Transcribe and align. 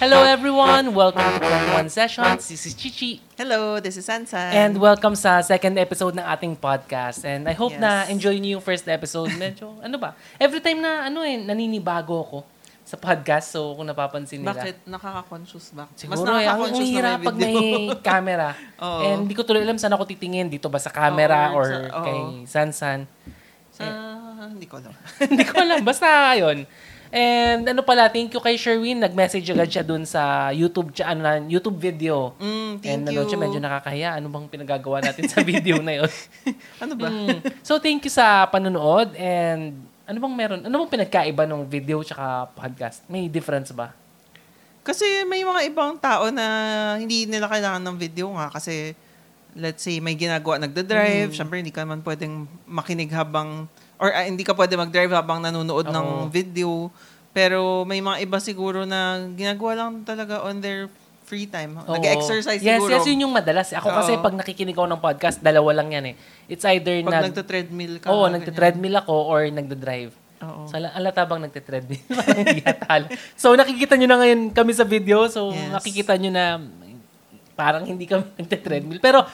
Hello 0.00 0.24
everyone! 0.24 0.96
Welcome 0.96 1.28
to 1.44 1.48
One 1.76 1.92
Sessions. 1.92 2.48
This 2.48 2.64
is 2.64 2.72
Chichi. 2.72 3.20
Hello, 3.36 3.76
this 3.84 4.00
is 4.00 4.08
Sansan. 4.08 4.48
And 4.56 4.80
welcome 4.80 5.12
sa 5.12 5.44
second 5.44 5.76
episode 5.76 6.16
ng 6.16 6.24
ating 6.24 6.56
podcast. 6.56 7.20
And 7.28 7.44
I 7.44 7.52
hope 7.52 7.76
Yes. 7.76 7.84
na 7.84 7.90
enjoy 8.08 8.40
niyo 8.40 8.56
yung 8.58 8.64
first 8.64 8.88
episode. 8.88 9.28
Medyo, 9.36 9.76
ano 9.86 10.00
ba? 10.00 10.16
Every 10.40 10.64
time 10.64 10.80
na, 10.80 11.12
ano 11.12 11.20
eh, 11.20 11.36
naninibago 11.36 12.16
ako 12.16 12.38
sa 12.80 12.96
podcast. 12.96 13.52
So, 13.52 13.76
kung 13.76 13.92
napapansin 13.92 14.40
nila. 14.40 14.56
Bakit? 14.56 14.88
Nakaka-conscious 14.88 15.76
ba? 15.76 15.84
Siguro 15.92 16.32
eh, 16.40 16.48
ang 16.48 16.64
ang 16.64 16.80
hirap 16.80 17.20
pag 17.20 17.36
may 17.36 17.60
camera. 18.08 18.56
Oo. 18.80 19.04
And 19.04 19.28
hindi 19.28 19.36
ko 19.36 19.44
tuloy 19.44 19.60
alam 19.60 19.76
saan 19.76 19.92
ako 19.92 20.08
titingin. 20.08 20.48
Dito 20.48 20.72
ba 20.72 20.80
sa 20.80 20.88
camera 20.88 21.52
Oo, 21.52 21.60
or 21.60 21.66
sa- 21.68 21.92
oo. 21.92 22.04
kay 22.08 22.18
Sansan. 22.48 22.98
Sa, 23.76 23.84
hindi 24.48 24.64
ko 24.64 24.80
alam. 24.80 24.96
Hindi 25.30 25.44
ko 25.44 25.54
alam. 25.60 25.84
Basta 25.84 26.32
yun. 26.36 26.64
And 27.10 27.66
ano 27.66 27.82
pala, 27.82 28.06
thank 28.06 28.30
you 28.30 28.38
kay 28.38 28.54
Sherwin. 28.54 29.02
Nag-message 29.02 29.50
agad 29.50 29.66
siya 29.66 29.82
dun 29.82 30.06
sa 30.06 30.54
YouTube, 30.54 30.94
cha- 30.94 31.10
ano, 31.10 31.26
na, 31.26 31.42
YouTube 31.42 31.74
video. 31.74 32.38
Mm, 32.38 32.70
thank 32.78 32.86
And 32.86 33.02
you. 33.10 33.18
ano 33.18 33.20
siya, 33.26 33.38
medyo 33.38 33.58
nakakahiya. 33.58 34.10
Ano 34.22 34.30
bang 34.30 34.46
pinagagawa 34.46 35.02
natin 35.02 35.26
sa 35.26 35.42
video 35.50 35.82
na 35.82 35.98
yun? 35.98 36.10
ano 36.82 36.94
ba? 36.94 37.10
Mm. 37.10 37.42
So, 37.66 37.82
thank 37.82 38.06
you 38.06 38.14
sa 38.14 38.46
panonood. 38.46 39.10
And 39.18 39.74
ano 40.06 40.18
bang 40.22 40.34
meron? 40.38 40.60
Ano 40.62 40.86
bang 40.86 41.02
pinagkaiba 41.02 41.50
ng 41.50 41.66
video 41.66 41.98
tsaka 42.06 42.46
podcast? 42.54 43.02
May 43.10 43.26
difference 43.26 43.74
ba? 43.74 43.90
Kasi 44.86 45.26
may 45.26 45.42
mga 45.42 45.66
ibang 45.66 45.98
tao 45.98 46.30
na 46.30 46.46
hindi 46.96 47.26
nila 47.26 47.50
kailangan 47.50 47.82
ng 47.84 47.96
video 47.98 48.30
nga 48.38 48.54
kasi 48.54 48.94
let's 49.58 49.82
say 49.82 49.98
may 49.98 50.14
ginagawa 50.14 50.62
nagda-drive, 50.62 51.34
syempre 51.34 51.58
hindi 51.58 51.74
ka 51.74 51.82
man 51.82 52.00
pwedeng 52.06 52.46
makinig 52.70 53.10
habang 53.10 53.66
or 54.00 54.08
ah, 54.10 54.24
hindi 54.24 54.42
ka 54.42 54.56
pwede 54.56 54.80
mag-drive 54.80 55.12
habang 55.12 55.44
nanonood 55.44 55.92
ng 55.92 56.06
Oo. 56.24 56.32
video. 56.32 56.88
Pero 57.30 57.84
may 57.86 58.00
mga 58.00 58.26
iba 58.26 58.40
siguro 58.42 58.88
na 58.88 59.22
ginagawa 59.36 59.86
lang 59.86 60.02
talaga 60.02 60.42
on 60.42 60.58
their 60.58 60.90
free 61.22 61.46
time. 61.46 61.78
Oo. 61.78 61.94
Nag-exercise 61.94 62.58
yes, 62.58 62.80
siguro. 62.82 62.90
Yes, 62.98 63.06
yun 63.06 63.28
yung 63.28 63.34
madalas. 63.36 63.70
Ako 63.70 63.86
kasi 63.86 64.18
Oo. 64.18 64.24
pag 64.24 64.34
nakikinig 64.34 64.74
ako 64.74 64.88
ng 64.90 64.98
podcast, 65.04 65.38
dalawa 65.38 65.70
lang 65.78 65.94
yan 65.94 66.04
eh. 66.10 66.14
It's 66.50 66.66
either 66.66 66.98
Pag 67.06 67.12
nag... 67.14 67.24
nagta-treadmill 67.30 68.02
ka. 68.02 68.10
Oo, 68.10 68.26
ganyan. 68.26 68.42
nagte-treadmill 68.42 68.96
ako 68.98 69.14
or 69.14 69.40
nagda-drive. 69.46 70.10
Oo. 70.40 70.64
Ala- 70.72 70.96
alata 70.96 71.22
bang 71.28 71.40
nagte-treadmill? 71.46 72.02
So, 73.40 73.54
nakikita 73.54 73.94
nyo 73.94 74.08
na 74.10 74.18
ngayon 74.24 74.40
kami 74.50 74.72
sa 74.74 74.82
video. 74.82 75.28
So, 75.30 75.52
Yes. 75.54 75.70
nakikita 75.70 76.18
nyo 76.18 76.32
na 76.32 76.58
parang 77.60 77.84
hindi 77.84 78.08
kami 78.08 78.24
nagte-treadmill. 78.40 78.98
Pero, 78.98 79.28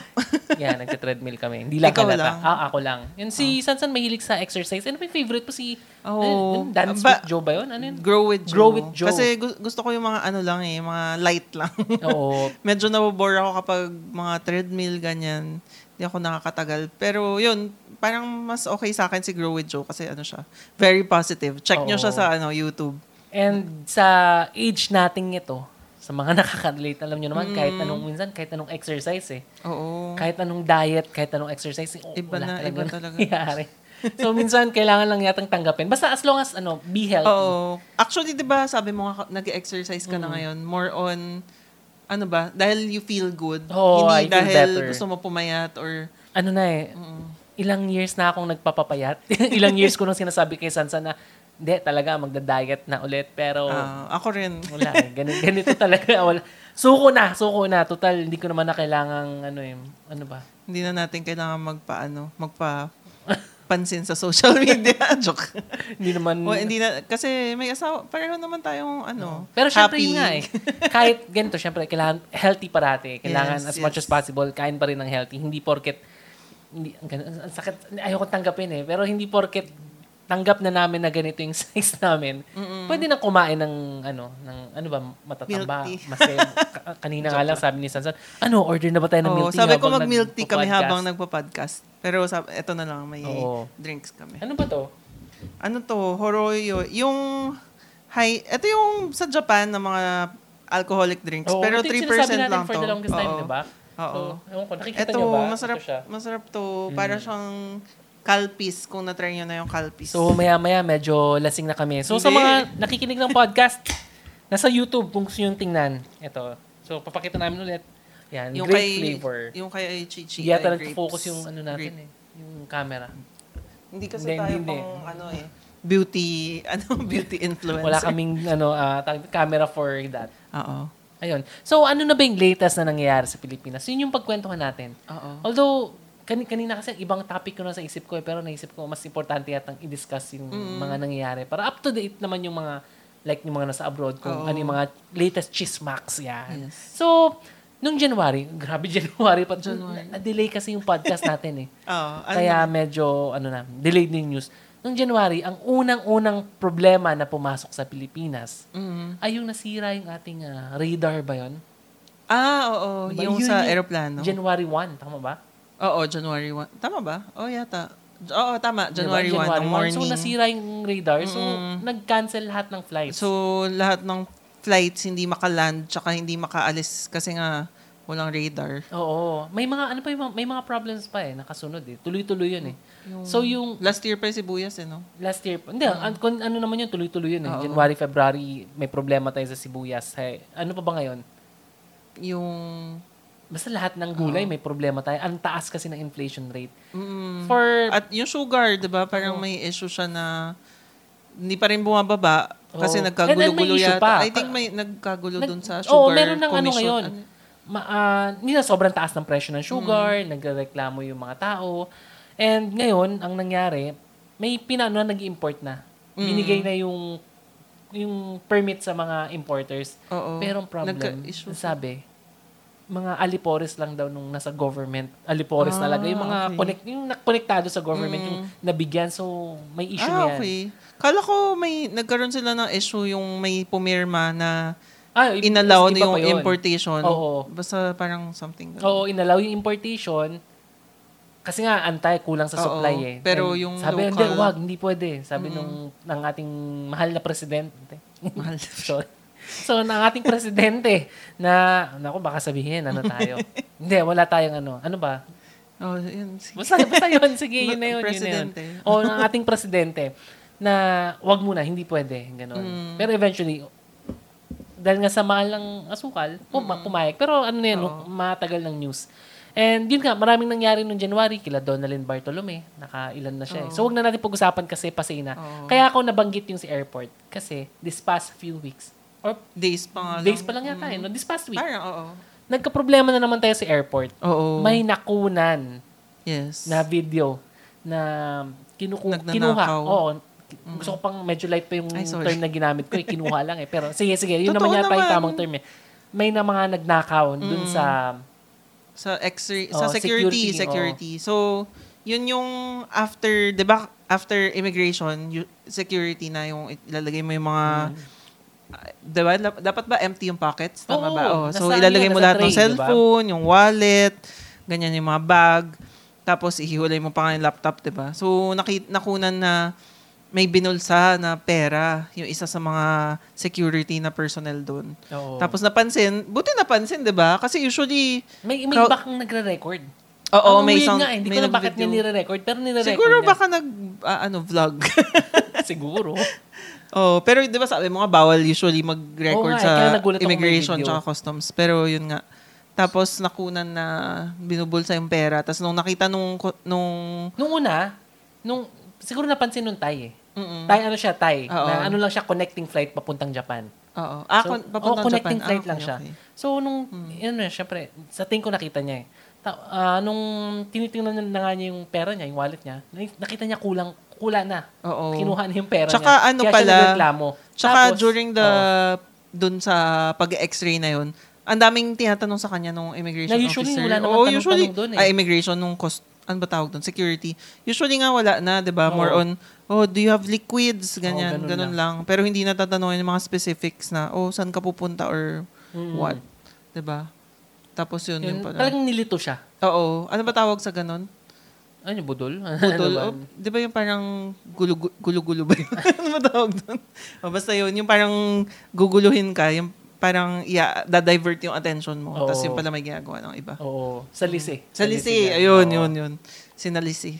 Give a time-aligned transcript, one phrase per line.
[0.53, 1.63] yan, nagte-treadmill kami.
[1.63, 2.19] Hindi lang Ikaw halata.
[2.19, 2.35] lang?
[2.43, 2.99] Ah, ako lang.
[3.15, 4.83] Yun, si Sansan mahilig sa exercise.
[4.83, 5.79] Ano ba yung favorite po si...
[6.03, 6.75] Ano yun?
[6.75, 7.67] Dance Ba- with Joe ba yun?
[7.67, 7.95] Ano yun?
[7.97, 8.53] Grow with Joe.
[8.53, 9.07] Grow with Joe.
[9.07, 11.71] Kasi gu- gusto ko yung mga ano lang eh, mga light lang.
[12.05, 12.51] Oo.
[12.67, 15.63] Medyo nabobore ako kapag mga treadmill, ganyan.
[15.95, 16.81] Hindi ako nakakatagal.
[16.95, 21.01] Pero yun, parang mas okay sa akin si Grow with Joe kasi ano siya, very
[21.01, 21.57] positive.
[21.59, 22.01] Check nyo Oo.
[22.01, 22.93] siya sa ano YouTube.
[23.27, 24.05] And sa
[24.51, 25.65] age nating ito,
[26.07, 27.83] sa mga nakaka-relate, alam nyo naman, kahit Mm.
[27.83, 29.41] anong minsan, kahit anong exercise eh.
[29.67, 30.15] Oo.
[30.15, 33.19] Kahit anong diet, kahit anong exercise, oh, Iba wala na, iba talaga.
[34.15, 35.91] so, minsan, kailangan lang yatang tanggapin.
[35.91, 37.27] Basta as long as, ano, be healthy.
[37.27, 37.75] Oo.
[37.93, 40.23] Actually, di ba, sabi mo nga, nag-exercise ka Mm.
[40.23, 41.43] na ngayon, more on,
[42.07, 43.67] ano ba, dahil you feel good.
[43.67, 44.87] Oo, I hindi feel dahil better.
[44.87, 46.95] gusto mo pumayat or, Ano na eh,
[47.57, 49.19] ilang years na akong nagpapapayat.
[49.57, 51.19] ilang years ko nung sinasabi kay Sansa na,
[51.57, 53.33] hindi, talaga, magda-diet na ulit.
[53.33, 54.61] Pero, ah, ako rin.
[54.73, 55.09] wala eh.
[55.09, 56.13] Ganito, ganito talaga.
[56.27, 56.41] Wala.
[56.77, 57.81] Suko na, suko na.
[57.81, 59.73] Total, hindi ko naman na kailangang, ano eh,
[60.13, 60.45] ano ba?
[60.69, 62.93] Hindi na natin kailangan magpa, ano, magpa,
[63.65, 64.95] pansin sa social media.
[65.17, 65.57] Joke.
[65.97, 66.45] Hindi naman...
[66.45, 70.05] O, hindi na, kasi may asawa, pareho naman tayong, ano, Pero syempre happy.
[70.07, 70.43] yun nga eh.
[70.93, 73.17] Kahit ganito, syempre, kailangan healthy parati.
[73.19, 74.05] Kailangan Yes, as much yes.
[74.05, 75.41] as possible, kain pa rin ng healthy.
[75.41, 75.99] Hindi porket,
[76.69, 78.83] hindi, ang sakit, ayoko tanggapin eh.
[78.85, 79.86] Pero hindi porket
[80.27, 82.43] tanggap na namin na ganito yung size namin.
[82.85, 83.73] Pwede na kumain ng,
[84.03, 85.87] ano, ng, ano ba, matataba.
[85.87, 85.97] Milk tea.
[86.11, 89.39] Mas ka- kanina nga lang sabi ni Sansan, ano, order na ba tayo ng Oo,
[89.41, 89.63] milk tea?
[89.63, 91.75] sabi ko habang mag-milk tea kami nagpo-podcast?" habang nagpa-podcast.
[91.97, 93.71] Pero sabi, eto na lang, may Oo.
[93.73, 94.37] drinks kami.
[94.37, 94.91] Ano ba to?
[95.57, 95.97] Ano to?
[96.15, 96.83] Horoyo.
[96.91, 97.17] Yung,
[98.09, 100.03] high, ito yung sa Japan na mga
[100.67, 101.47] alcoholic drinks.
[101.47, 102.81] Oo, pero ito yung 3% sinasabi natin lang for to.
[102.81, 103.39] the longest time, Oo.
[103.39, 103.61] di ba?
[103.97, 104.11] Oo.
[104.11, 105.39] So, ewan ko, nakikita Ito, niyo ba?
[105.47, 105.99] masarap, Ito siya.
[106.05, 106.63] masarap to.
[106.91, 107.79] Para siyang
[108.27, 110.11] calpis, kung na-try nyo na yung calpis.
[110.11, 112.03] So, maya-maya, medyo lasing na kami.
[112.03, 112.43] So, sa Hindi.
[112.43, 113.79] mga nakikinig ng podcast,
[114.45, 116.03] nasa YouTube, kung gusto nyo tingnan.
[116.19, 116.59] Ito.
[116.83, 117.83] So, papakita namin ulit.
[118.27, 119.37] Yan, yung grape kay, flavor.
[119.55, 120.43] Yung kay Chichi.
[120.43, 120.91] Hindi yata grapes.
[120.91, 122.03] nag-focus yung ano natin Grape.
[122.03, 122.09] eh.
[122.35, 123.07] Yung camera.
[123.87, 125.45] Hindi kasi Hindi, tayo hindi, pang, ano eh,
[125.79, 126.29] beauty,
[126.75, 127.87] ano, beauty influencer.
[127.87, 130.27] Wala kaming ano, tawag- camera for that.
[130.51, 130.91] Oo.
[131.17, 131.41] Ayun.
[131.63, 133.87] So, ano na ba yung latest na nangyayari sa Pilipinas?
[133.87, 134.91] Yun yung pagkwentuhan natin.
[135.07, 135.31] Oo.
[135.41, 135.95] Although,
[136.27, 138.99] kan- kanina kasi ibang topic ko na sa isip ko eh, pero naisip ko mas
[139.01, 141.41] importante yatang i-discuss yung mga nangyayari.
[141.43, 142.83] Para up to date naman yung mga,
[143.23, 144.45] like yung mga nasa abroad, kung Oo.
[144.45, 146.67] ano yung mga latest chismacks yan.
[146.67, 146.75] Yes.
[146.93, 147.39] So,
[147.79, 149.55] nung January, grabe January pa.
[149.55, 150.03] January.
[150.05, 151.67] Na- Na-delay kasi yung podcast natin eh.
[151.85, 152.13] Oo.
[152.21, 154.51] ano Kaya medyo, ano na, delayed na yung news.
[154.77, 159.17] Nung January, ang unang-unang problema na pumasok sa Pilipinas Mhm.
[159.17, 161.55] ay yung nasira yung ating ah, radar ba yun?
[162.25, 162.91] Ah, oo.
[163.09, 163.23] Diba?
[163.23, 164.19] Yung Yun sa yung aeroplano.
[164.19, 165.33] January 1, tama ba?
[165.77, 166.81] Oo, January 1.
[166.81, 167.17] Tama ba?
[167.37, 167.93] Oh, yata.
[168.17, 168.89] Oo, tama.
[168.89, 168.97] Diba?
[169.05, 169.93] January 1 ng morning.
[169.93, 171.21] So, nasira yung radar.
[171.29, 171.39] So,
[171.85, 173.17] nag-cancel lahat ng flights.
[173.21, 173.29] So,
[173.69, 174.25] lahat ng
[174.65, 177.69] flights hindi makaland tsaka hindi makaalis kasi nga
[178.09, 178.81] walang radar.
[178.95, 179.45] Oo.
[179.51, 181.99] May mga, ano pa yung, may mga problems pa eh, nakasunod eh.
[182.01, 182.75] Tuloy-tuloy yun eh.
[183.27, 185.03] so, yung Last year pa yung sibuyas eh, no?
[185.19, 187.51] last year, hindi, an- kung ano naman yun, tuloy-tuloy yun eh.
[187.51, 187.63] Oo.
[187.67, 188.47] January, February,
[188.79, 190.15] may problema tayo sa sibuyas.
[190.15, 191.19] Hey, ano pa ba ngayon?
[192.23, 192.47] Yung...
[193.47, 195.23] Basta lahat ng gulay may problema tayo.
[195.23, 196.71] Ang taas kasi ng inflation rate.
[196.91, 197.63] Mm, For,
[197.95, 199.07] at yung sugar, di ba?
[199.07, 200.51] Parang may issue siya na
[201.37, 203.07] hindi pa rin bumababa kasi Oo.
[203.07, 204.03] nagkagulo-gulo yata.
[204.03, 204.25] pa.
[204.25, 207.03] I think may nagkagulo Nag- dun sa sugar meron ng ano ngayon.
[207.67, 211.87] Ma, ah, hindi na sobrang taas ng presyo ng sugar, nagreklamo yung mga tao.
[212.39, 213.95] And ngayon, ang nangyari,
[214.39, 215.83] may pinano na nag-import na.
[216.17, 217.21] Binigay na yung
[217.95, 219.95] yung permit sa mga importers.
[220.11, 220.43] Oo.
[220.43, 221.23] Pero ang problem,
[221.55, 222.03] sabi,
[222.87, 225.11] mga alipores lang daw nung nasa government.
[225.23, 226.03] Alipores Ah, talaga.
[226.03, 226.55] Yung mga okay.
[226.55, 229.11] connect, yung nakonektado sa government, yung nabigyan.
[229.11, 229.23] So,
[229.71, 230.29] may issue ah, yan.
[230.33, 230.57] okay.
[230.97, 234.73] Kala ko may nagkaroon sila ng issue yung may pumirma na
[235.11, 236.37] Ah, inalaw na yung yun.
[236.37, 237.01] importation.
[237.01, 237.49] Oo.
[237.49, 238.77] Basta parang something.
[238.77, 238.85] ganun.
[238.85, 240.37] Oo, inalaw yung importation.
[241.41, 243.17] Kasi nga, antay, kulang sa Oo, supply eh.
[243.19, 245.09] pero And yung sabi, local- hindi, wag, hindi pwede.
[245.23, 246.49] Sabi nung, ng ating
[246.87, 247.97] mahal na presidente.
[248.31, 248.59] Mahal.
[248.87, 249.07] Sorry.
[249.47, 251.07] So, ng ating presidente
[251.39, 253.39] na, naku, baka sabihin, ano tayo.
[253.81, 254.83] hindi, wala tayong ano.
[254.83, 255.23] Ano ba?
[255.79, 256.35] Oh, yun.
[256.41, 256.59] Sige.
[256.59, 257.31] Basta, basta yun.
[257.39, 258.01] Sige, yun na yun.
[258.01, 258.49] Yun na yun.
[258.51, 258.61] Presidente.
[258.83, 260.03] O, ng ating presidente
[260.57, 260.73] na
[261.21, 262.27] wag muna, hindi pwede.
[262.33, 262.59] Ganon.
[262.59, 262.93] Mm.
[262.97, 263.61] Pero eventually,
[264.77, 267.15] dahil nga sa mahal ng asukal, pum- pumayag.
[267.17, 268.09] Pero ano na yan, Oo.
[268.09, 269.05] matagal ng news.
[269.57, 273.65] And yun nga, maraming nangyari noong January, kila Donalyn Bartolome, nakailan na siya.
[273.65, 273.69] eh.
[273.73, 275.33] So, wag na natin pag-usapan kasi pasina.
[275.33, 275.65] Oo.
[275.65, 277.09] Kaya ako nabanggit yung si airport.
[277.29, 280.25] Kasi this past few weeks, or Days pa nga lang.
[280.25, 281.07] days pa lang yata eh, no?
[281.07, 282.03] this past week, Parang, oo.
[282.45, 284.13] nagka-problema na naman tayo sa airport.
[284.19, 284.61] Oo.
[284.61, 285.81] May nakunan
[286.23, 286.65] yes.
[286.65, 287.41] na video
[287.81, 287.99] na
[288.75, 289.33] kinuku- Nagnanakaw.
[289.33, 289.65] kinuha.
[289.81, 290.07] Oo.
[290.77, 292.23] Gusto ko pang medyo light pa yung Ay, sorry.
[292.25, 292.95] term na ginamit ko.
[292.95, 293.67] Eh, kinuha lang eh.
[293.67, 294.37] Pero sige, sige.
[294.37, 295.11] Yun Totoo naman yata yung naman.
[295.11, 295.63] tamang term eh.
[296.09, 297.67] May na mga nagnakaw dun Mm.
[297.67, 297.85] sa...
[298.93, 301.11] sa X-ray, Oh, sa security, security, security.
[301.19, 301.67] So,
[302.01, 302.49] yun yung
[302.89, 303.85] after, 'di ba?
[304.05, 305.27] After immigration,
[305.67, 308.16] security na yung ilalagay mo yung mga ah,
[308.99, 309.31] 'di ba?
[309.37, 310.83] Dap- Dapat ba empty yung pockets?
[310.83, 311.23] Tama Oo, ba?
[311.29, 312.85] Oh, so ilalagay mo lahat ng tray, di ba?
[312.85, 314.15] cellphone, yung wallet,
[314.63, 315.65] ganyan yung mga bag.
[316.21, 318.11] Tapos ihiwalay mo pa nga yung laptop, 'di ba?
[318.11, 319.53] So nakit nakunan na
[320.27, 322.85] may binulsa na pera yung isa sa mga
[323.31, 324.91] security na personnel doon.
[325.07, 325.39] Oo.
[325.39, 327.39] Tapos napansin, buti napansin, 'di ba?
[327.39, 329.83] Kasi usually may, may Crowd- iba kang nagre-record.
[330.27, 330.99] Oo, Ang may sound.
[330.99, 331.23] nga eh.
[331.23, 333.27] Hindi may ko na bakit niya nire-record, pero nire-record Siguro niya.
[333.31, 333.65] baka nag,
[334.03, 334.83] ah, ano, vlog.
[335.63, 336.11] Siguro.
[336.91, 340.23] oh, pero di ba sabi mo nga, bawal usually mag-record Oo nga eh, sa may
[340.23, 341.51] immigration tsaka customs.
[341.51, 342.21] Pero yun nga.
[342.71, 343.85] Tapos nakunan na
[344.37, 345.41] binubulsa yung pera.
[345.41, 346.89] Tapos nung nakita nung, nung,
[347.33, 347.97] Nung una,
[348.39, 348.69] nung,
[349.01, 350.13] siguro napansin nung Thai eh.
[350.37, 351.49] mm Thai, ano siya, Thai.
[351.49, 351.65] Oo.
[351.65, 353.65] Na ano lang siya, connecting flight papuntang Japan.
[353.97, 354.17] Oo.
[354.29, 355.49] Ah, So, kon- papuntang oh, connecting Japan.
[355.49, 355.97] flight Ah, lang okay, siya.
[355.97, 356.11] okay.
[356.37, 359.05] So, nung, yun na, syempre, sa tingin ko nakita niya eh.
[359.47, 360.19] Ta- ah, nung
[360.67, 362.83] tinitingnan na nga niya yung pera niya, yung wallet niya,
[363.15, 364.67] nakita niya kulang, kula na.
[364.83, 365.15] Oo.
[365.15, 366.27] Kinuha na yung pera Tsaka niya.
[366.27, 367.27] ano Kaya pala, siya nagreklamo.
[367.55, 368.99] Tsaka Tapos, during the, oo.
[369.31, 369.75] dun sa
[370.13, 371.15] pag-x-ray na yun,
[371.47, 373.87] ang daming tinatanong sa kanya nung immigration Na usually officer.
[373.87, 374.99] wala tanong-tanong usually, dun eh.
[374.99, 376.83] ah, immigration nung cost, ano ba tawag dun?
[376.83, 377.31] Security.
[377.63, 378.91] Usually nga wala na, di ba?
[378.91, 378.99] Oo.
[378.99, 379.27] More on,
[379.65, 380.99] oh, do you have liquids?
[380.99, 381.93] Ganyan, ganun ganun, lang.
[382.03, 385.95] Pero hindi natatanungin yung mga specifics na, oh, saan ka pupunta or Mm.
[385.95, 386.17] what?
[386.71, 387.07] Di ba?
[387.77, 388.57] Tapos yun, Yun, yun pala.
[388.57, 389.37] talagang nilito siya.
[389.61, 390.09] Oo.
[390.09, 391.05] Ano ba tawag sa ganun?
[391.85, 392.33] Ano yung budol?
[392.65, 392.91] Budol.
[392.91, 393.03] Ano ba?
[393.07, 394.03] oh, di ba yung parang
[394.51, 395.69] gulo- gulo-gulo ba yun?
[396.01, 396.79] ano ba tawag doon?
[397.21, 398.43] O, basta yun, yung parang
[398.73, 402.17] guguluhin ka, yung parang yeah, da-divert yung attention mo.
[402.17, 402.27] Oo.
[402.27, 403.55] Tapos yung pala may ginagawa ng iba.
[403.61, 404.03] Oo.
[404.09, 404.65] Sa lise.
[404.73, 406.11] Sa Lisi, ayun, yun, yun.
[406.57, 407.17] Sinalisi.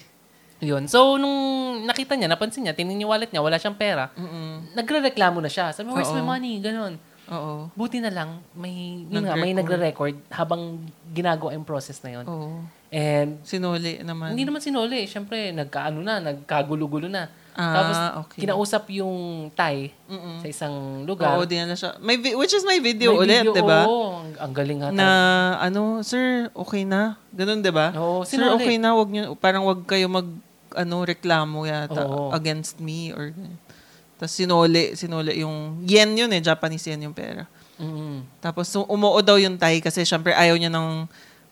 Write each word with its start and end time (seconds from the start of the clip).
Yun. 0.58 0.90
So, 0.90 1.22
nung 1.22 1.38
nakita 1.86 2.18
niya, 2.18 2.26
napansin 2.28 2.66
niya, 2.66 2.74
tingnan 2.74 2.98
yung 2.98 3.14
wallet 3.14 3.30
niya, 3.30 3.46
wala 3.46 3.62
siyang 3.62 3.78
pera, 3.78 4.10
Mm-mm. 4.18 4.74
nagre-reklamo 4.74 5.38
na 5.38 5.50
siya. 5.50 5.70
Sabi, 5.70 5.94
where's 5.94 6.10
Oo. 6.10 6.18
my 6.18 6.38
money? 6.38 6.58
Ganon. 6.58 6.98
Oo. 7.28 7.68
Buti 7.74 8.00
na 8.00 8.08
lang, 8.08 8.40
may, 8.54 9.04
yun 9.04 9.24
nga, 9.24 9.36
may 9.36 9.52
nagre-record 9.52 10.16
habang 10.30 10.80
ginagawa 11.10 11.52
yung 11.52 11.64
process 11.64 12.00
na 12.00 12.20
yun. 12.20 12.26
Oo. 12.26 12.64
And, 12.88 13.44
Sinuli 13.44 14.00
naman. 14.00 14.32
hindi 14.32 14.48
naman 14.48 14.64
sinuli. 14.64 15.04
Siyempre, 15.04 15.52
nagkaano 15.52 16.00
na, 16.00 16.24
nagkagulo-gulo 16.24 17.12
na. 17.12 17.28
Ah, 17.52 17.74
Tapos, 17.74 17.98
okay. 18.24 18.40
kinausap 18.46 18.86
yung 18.94 19.50
Thai 19.52 19.90
Mm-mm. 20.06 20.40
sa 20.40 20.48
isang 20.48 20.76
Oo, 21.02 21.08
lugar. 21.10 21.42
dinala 21.44 21.74
siya. 21.74 21.98
May 21.98 22.16
vi- 22.16 22.38
which 22.38 22.54
is 22.54 22.62
may 22.62 22.78
video 22.78 23.18
May 23.18 23.28
ulit, 23.28 23.50
di 23.50 23.64
ba? 23.66 23.82
Oo, 23.84 24.22
ang, 24.22 24.30
ang 24.40 24.54
galing 24.54 24.80
nga. 24.80 24.90
Na, 24.94 25.10
ano, 25.58 26.00
sir, 26.00 26.54
okay 26.54 26.86
na. 26.86 27.18
Ganun, 27.34 27.60
di 27.60 27.74
ba? 27.74 27.92
Oo, 27.92 28.22
Sir, 28.24 28.38
sinuli. 28.40 28.56
okay 28.56 28.76
na, 28.78 28.94
wag 28.94 29.10
niyo, 29.10 29.34
parang 29.36 29.66
wag 29.66 29.84
kayo 29.84 30.06
mag, 30.08 30.30
ano, 30.72 30.96
reklamo 31.02 31.66
yata 31.66 32.06
Oo. 32.06 32.30
against 32.32 32.78
me 32.78 33.10
or 33.12 33.34
tapos 34.18 34.34
sinuli, 34.34 34.94
sinuli 34.94 35.40
yung 35.40 35.82
yen 35.82 36.14
yun 36.14 36.30
eh, 36.30 36.42
Japanese 36.42 36.86
yen 36.86 37.06
yung 37.06 37.14
pera. 37.14 37.46
Mm. 37.78 38.26
Tapos 38.42 38.66
so, 38.66 38.82
umuo 38.86 39.22
daw 39.22 39.38
yung 39.38 39.54
Thai 39.56 39.78
kasi 39.78 40.02
syempre 40.02 40.34
ayaw 40.34 40.58
niya 40.58 40.70
ng 40.70 41.06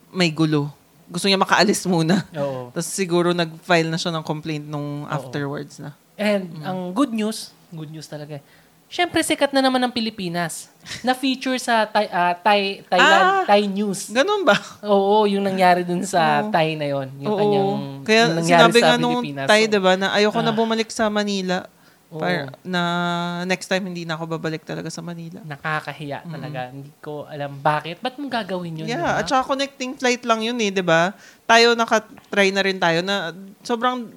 may 0.10 0.30
gulo. 0.30 0.74
Gusto 1.06 1.30
niya 1.30 1.38
makaalis 1.38 1.86
muna. 1.86 2.26
Oo. 2.34 2.70
Tapos 2.74 2.90
siguro 2.90 3.30
nag-file 3.32 3.94
na 3.94 3.98
siya 3.98 4.10
ng 4.10 4.26
complaint 4.26 4.66
nung 4.66 5.06
afterwards 5.06 5.78
na. 5.78 5.94
And 6.18 6.50
Mm. 6.50 6.64
ang 6.66 6.80
good 6.92 7.14
news, 7.14 7.54
good 7.70 7.94
news 7.94 8.10
talaga. 8.10 8.42
Siyempre, 8.86 9.20
sikat 9.20 9.50
na 9.50 9.60
naman 9.60 9.82
ng 9.82 9.90
Pilipinas. 9.90 10.70
Na-feature 11.02 11.58
sa 11.58 11.84
Thai, 11.84 12.06
ah, 12.08 12.38
Thai, 12.38 12.86
Thailand, 12.86 13.26
Ah! 13.26 13.44
Thai 13.44 13.66
News. 13.66 14.14
Ganun 14.14 14.46
ba? 14.46 14.54
Oo, 14.86 15.26
yung 15.26 15.42
nangyari 15.42 15.82
dun 15.82 16.06
sa 16.06 16.46
Oo. 16.46 16.54
Thai 16.54 16.78
na 16.78 16.86
yon. 16.86 17.10
Yung 17.20 17.34
Oo. 17.34 17.40
kanyang, 17.42 17.70
Kaya 18.06 18.24
yung 18.24 18.36
nangyari 18.40 18.62
sinabi 18.62 18.80
sa 18.80 18.86
nga 18.88 18.96
nung 18.96 19.20
Pilipinas. 19.20 19.48
Thai, 19.50 19.62
So, 19.66 19.72
diba, 19.74 19.94
na 19.98 20.08
ayoko 20.14 20.40
na 20.40 20.54
Ah. 20.54 20.56
bumalik 20.56 20.90
sa 20.90 21.10
Manila. 21.10 21.66
Oo. 22.16 22.24
Para, 22.24 22.48
na 22.64 22.82
next 23.44 23.68
time 23.68 23.92
hindi 23.92 24.08
na 24.08 24.16
ako 24.16 24.40
babalik 24.40 24.64
talaga 24.64 24.88
sa 24.88 25.04
Manila. 25.04 25.44
Nakakahiya 25.44 26.24
talaga. 26.24 26.72
Hindi 26.72 26.92
ko 27.04 27.28
alam 27.28 27.60
bakit. 27.60 28.00
Ba't 28.00 28.16
mo 28.16 28.32
gagawin 28.32 28.82
yun? 28.82 28.88
Yeah, 28.88 29.04
diba? 29.04 29.20
at 29.20 29.26
saka 29.28 29.44
connecting 29.52 30.00
flight 30.00 30.24
lang 30.24 30.40
yun 30.40 30.56
eh, 30.64 30.72
'di 30.72 30.84
ba? 30.86 31.12
Tayo 31.44 31.76
nakatry 31.76 32.56
na 32.56 32.62
rin 32.64 32.80
tayo 32.80 33.04
na 33.04 33.36
sobrang 33.68 34.08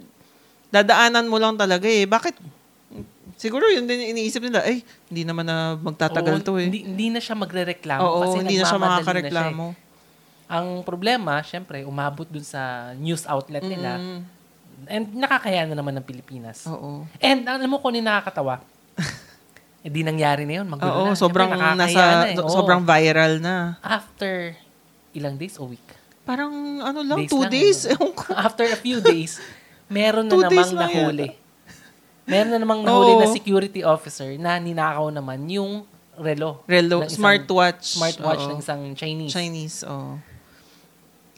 dadaanan 0.71 1.27
mo 1.27 1.43
lang 1.43 1.59
talaga 1.59 1.89
eh. 1.89 2.07
Bakit? 2.07 2.59
Siguro 3.39 3.71
yun 3.71 3.87
din 3.87 4.19
iniisip 4.19 4.43
nila, 4.43 4.67
ay, 4.67 4.83
hindi 5.07 5.23
naman 5.23 5.47
na 5.47 5.79
magtatagal 5.79 6.43
Oo, 6.43 6.47
to 6.47 6.53
eh. 6.59 6.67
Hindi, 6.67 6.83
hindi 6.83 7.07
na 7.15 7.23
siya 7.23 7.39
magre-reklamo. 7.39 8.03
Oo, 8.03 8.21
kasi 8.27 8.37
hindi 8.43 8.59
na 8.59 8.67
siya 8.67 8.81
makakareklamo. 8.83 9.67
Na 9.71 9.75
siya 9.75 9.87
eh. 9.87 9.87
Ang 10.49 10.69
problema, 10.83 11.39
syempre, 11.45 11.87
umabot 11.87 12.27
dun 12.27 12.43
sa 12.43 12.91
news 12.99 13.29
outlet 13.31 13.63
nila. 13.63 14.01
Mm, 14.01 14.38
And 14.87 15.11
nakakaya 15.13 15.67
na 15.67 15.75
naman 15.75 15.97
ng 15.97 16.07
Pilipinas. 16.07 16.63
oo. 16.65 17.03
And 17.19 17.43
alam 17.43 17.67
mo 17.67 17.83
kung 17.83 17.91
ano 17.91 18.05
nakakatawa? 18.05 18.63
eh 19.85 19.91
di 19.91 20.03
nangyari 20.03 20.45
na 20.45 20.63
yun. 20.63 20.67
Magulo 20.67 20.91
Oo, 20.93 21.05
na. 21.11 21.19
sobrang 21.19 21.51
Siyempre, 21.51 21.75
nasa, 21.77 22.03
na 22.23 22.27
eh. 22.29 22.37
Oo. 22.39 22.47
sobrang 22.47 22.81
viral 22.81 23.43
na. 23.43 23.81
After 23.81 24.55
ilang 25.11 25.35
days 25.35 25.59
o 25.59 25.67
week? 25.67 25.83
Parang 26.23 26.53
ano 26.79 27.01
lang, 27.01 27.25
Days 27.25 27.33
two 27.33 27.41
lang, 27.41 27.51
days. 27.51 27.79
ano? 27.83 27.97
Ewan 27.97 28.13
ko. 28.13 28.25
After 28.31 28.65
a 28.65 28.77
few 28.77 29.01
days, 29.01 29.41
meron 29.89 30.29
na 30.29 30.35
Two 30.37 30.45
days 30.47 30.69
namang 30.69 30.77
lang 30.77 30.91
nahuli. 30.93 31.29
Meron 32.29 32.51
na 32.53 32.59
namang 32.61 32.81
nahuli 32.85 33.13
Oo. 33.17 33.21
na 33.25 33.27
security 33.27 33.81
officer 33.81 34.29
na 34.37 34.61
ninakaw 34.61 35.09
naman 35.09 35.49
yung 35.49 35.89
relo. 36.15 36.61
Relo, 36.69 37.01
ng 37.01 37.09
isang- 37.09 37.17
smartwatch. 37.17 37.97
Smartwatch 37.97 38.45
Oo. 38.45 38.51
ng 38.53 38.59
isang 38.61 38.83
Chinese. 38.93 39.33
Chinese, 39.33 39.79
oh. 39.89 40.21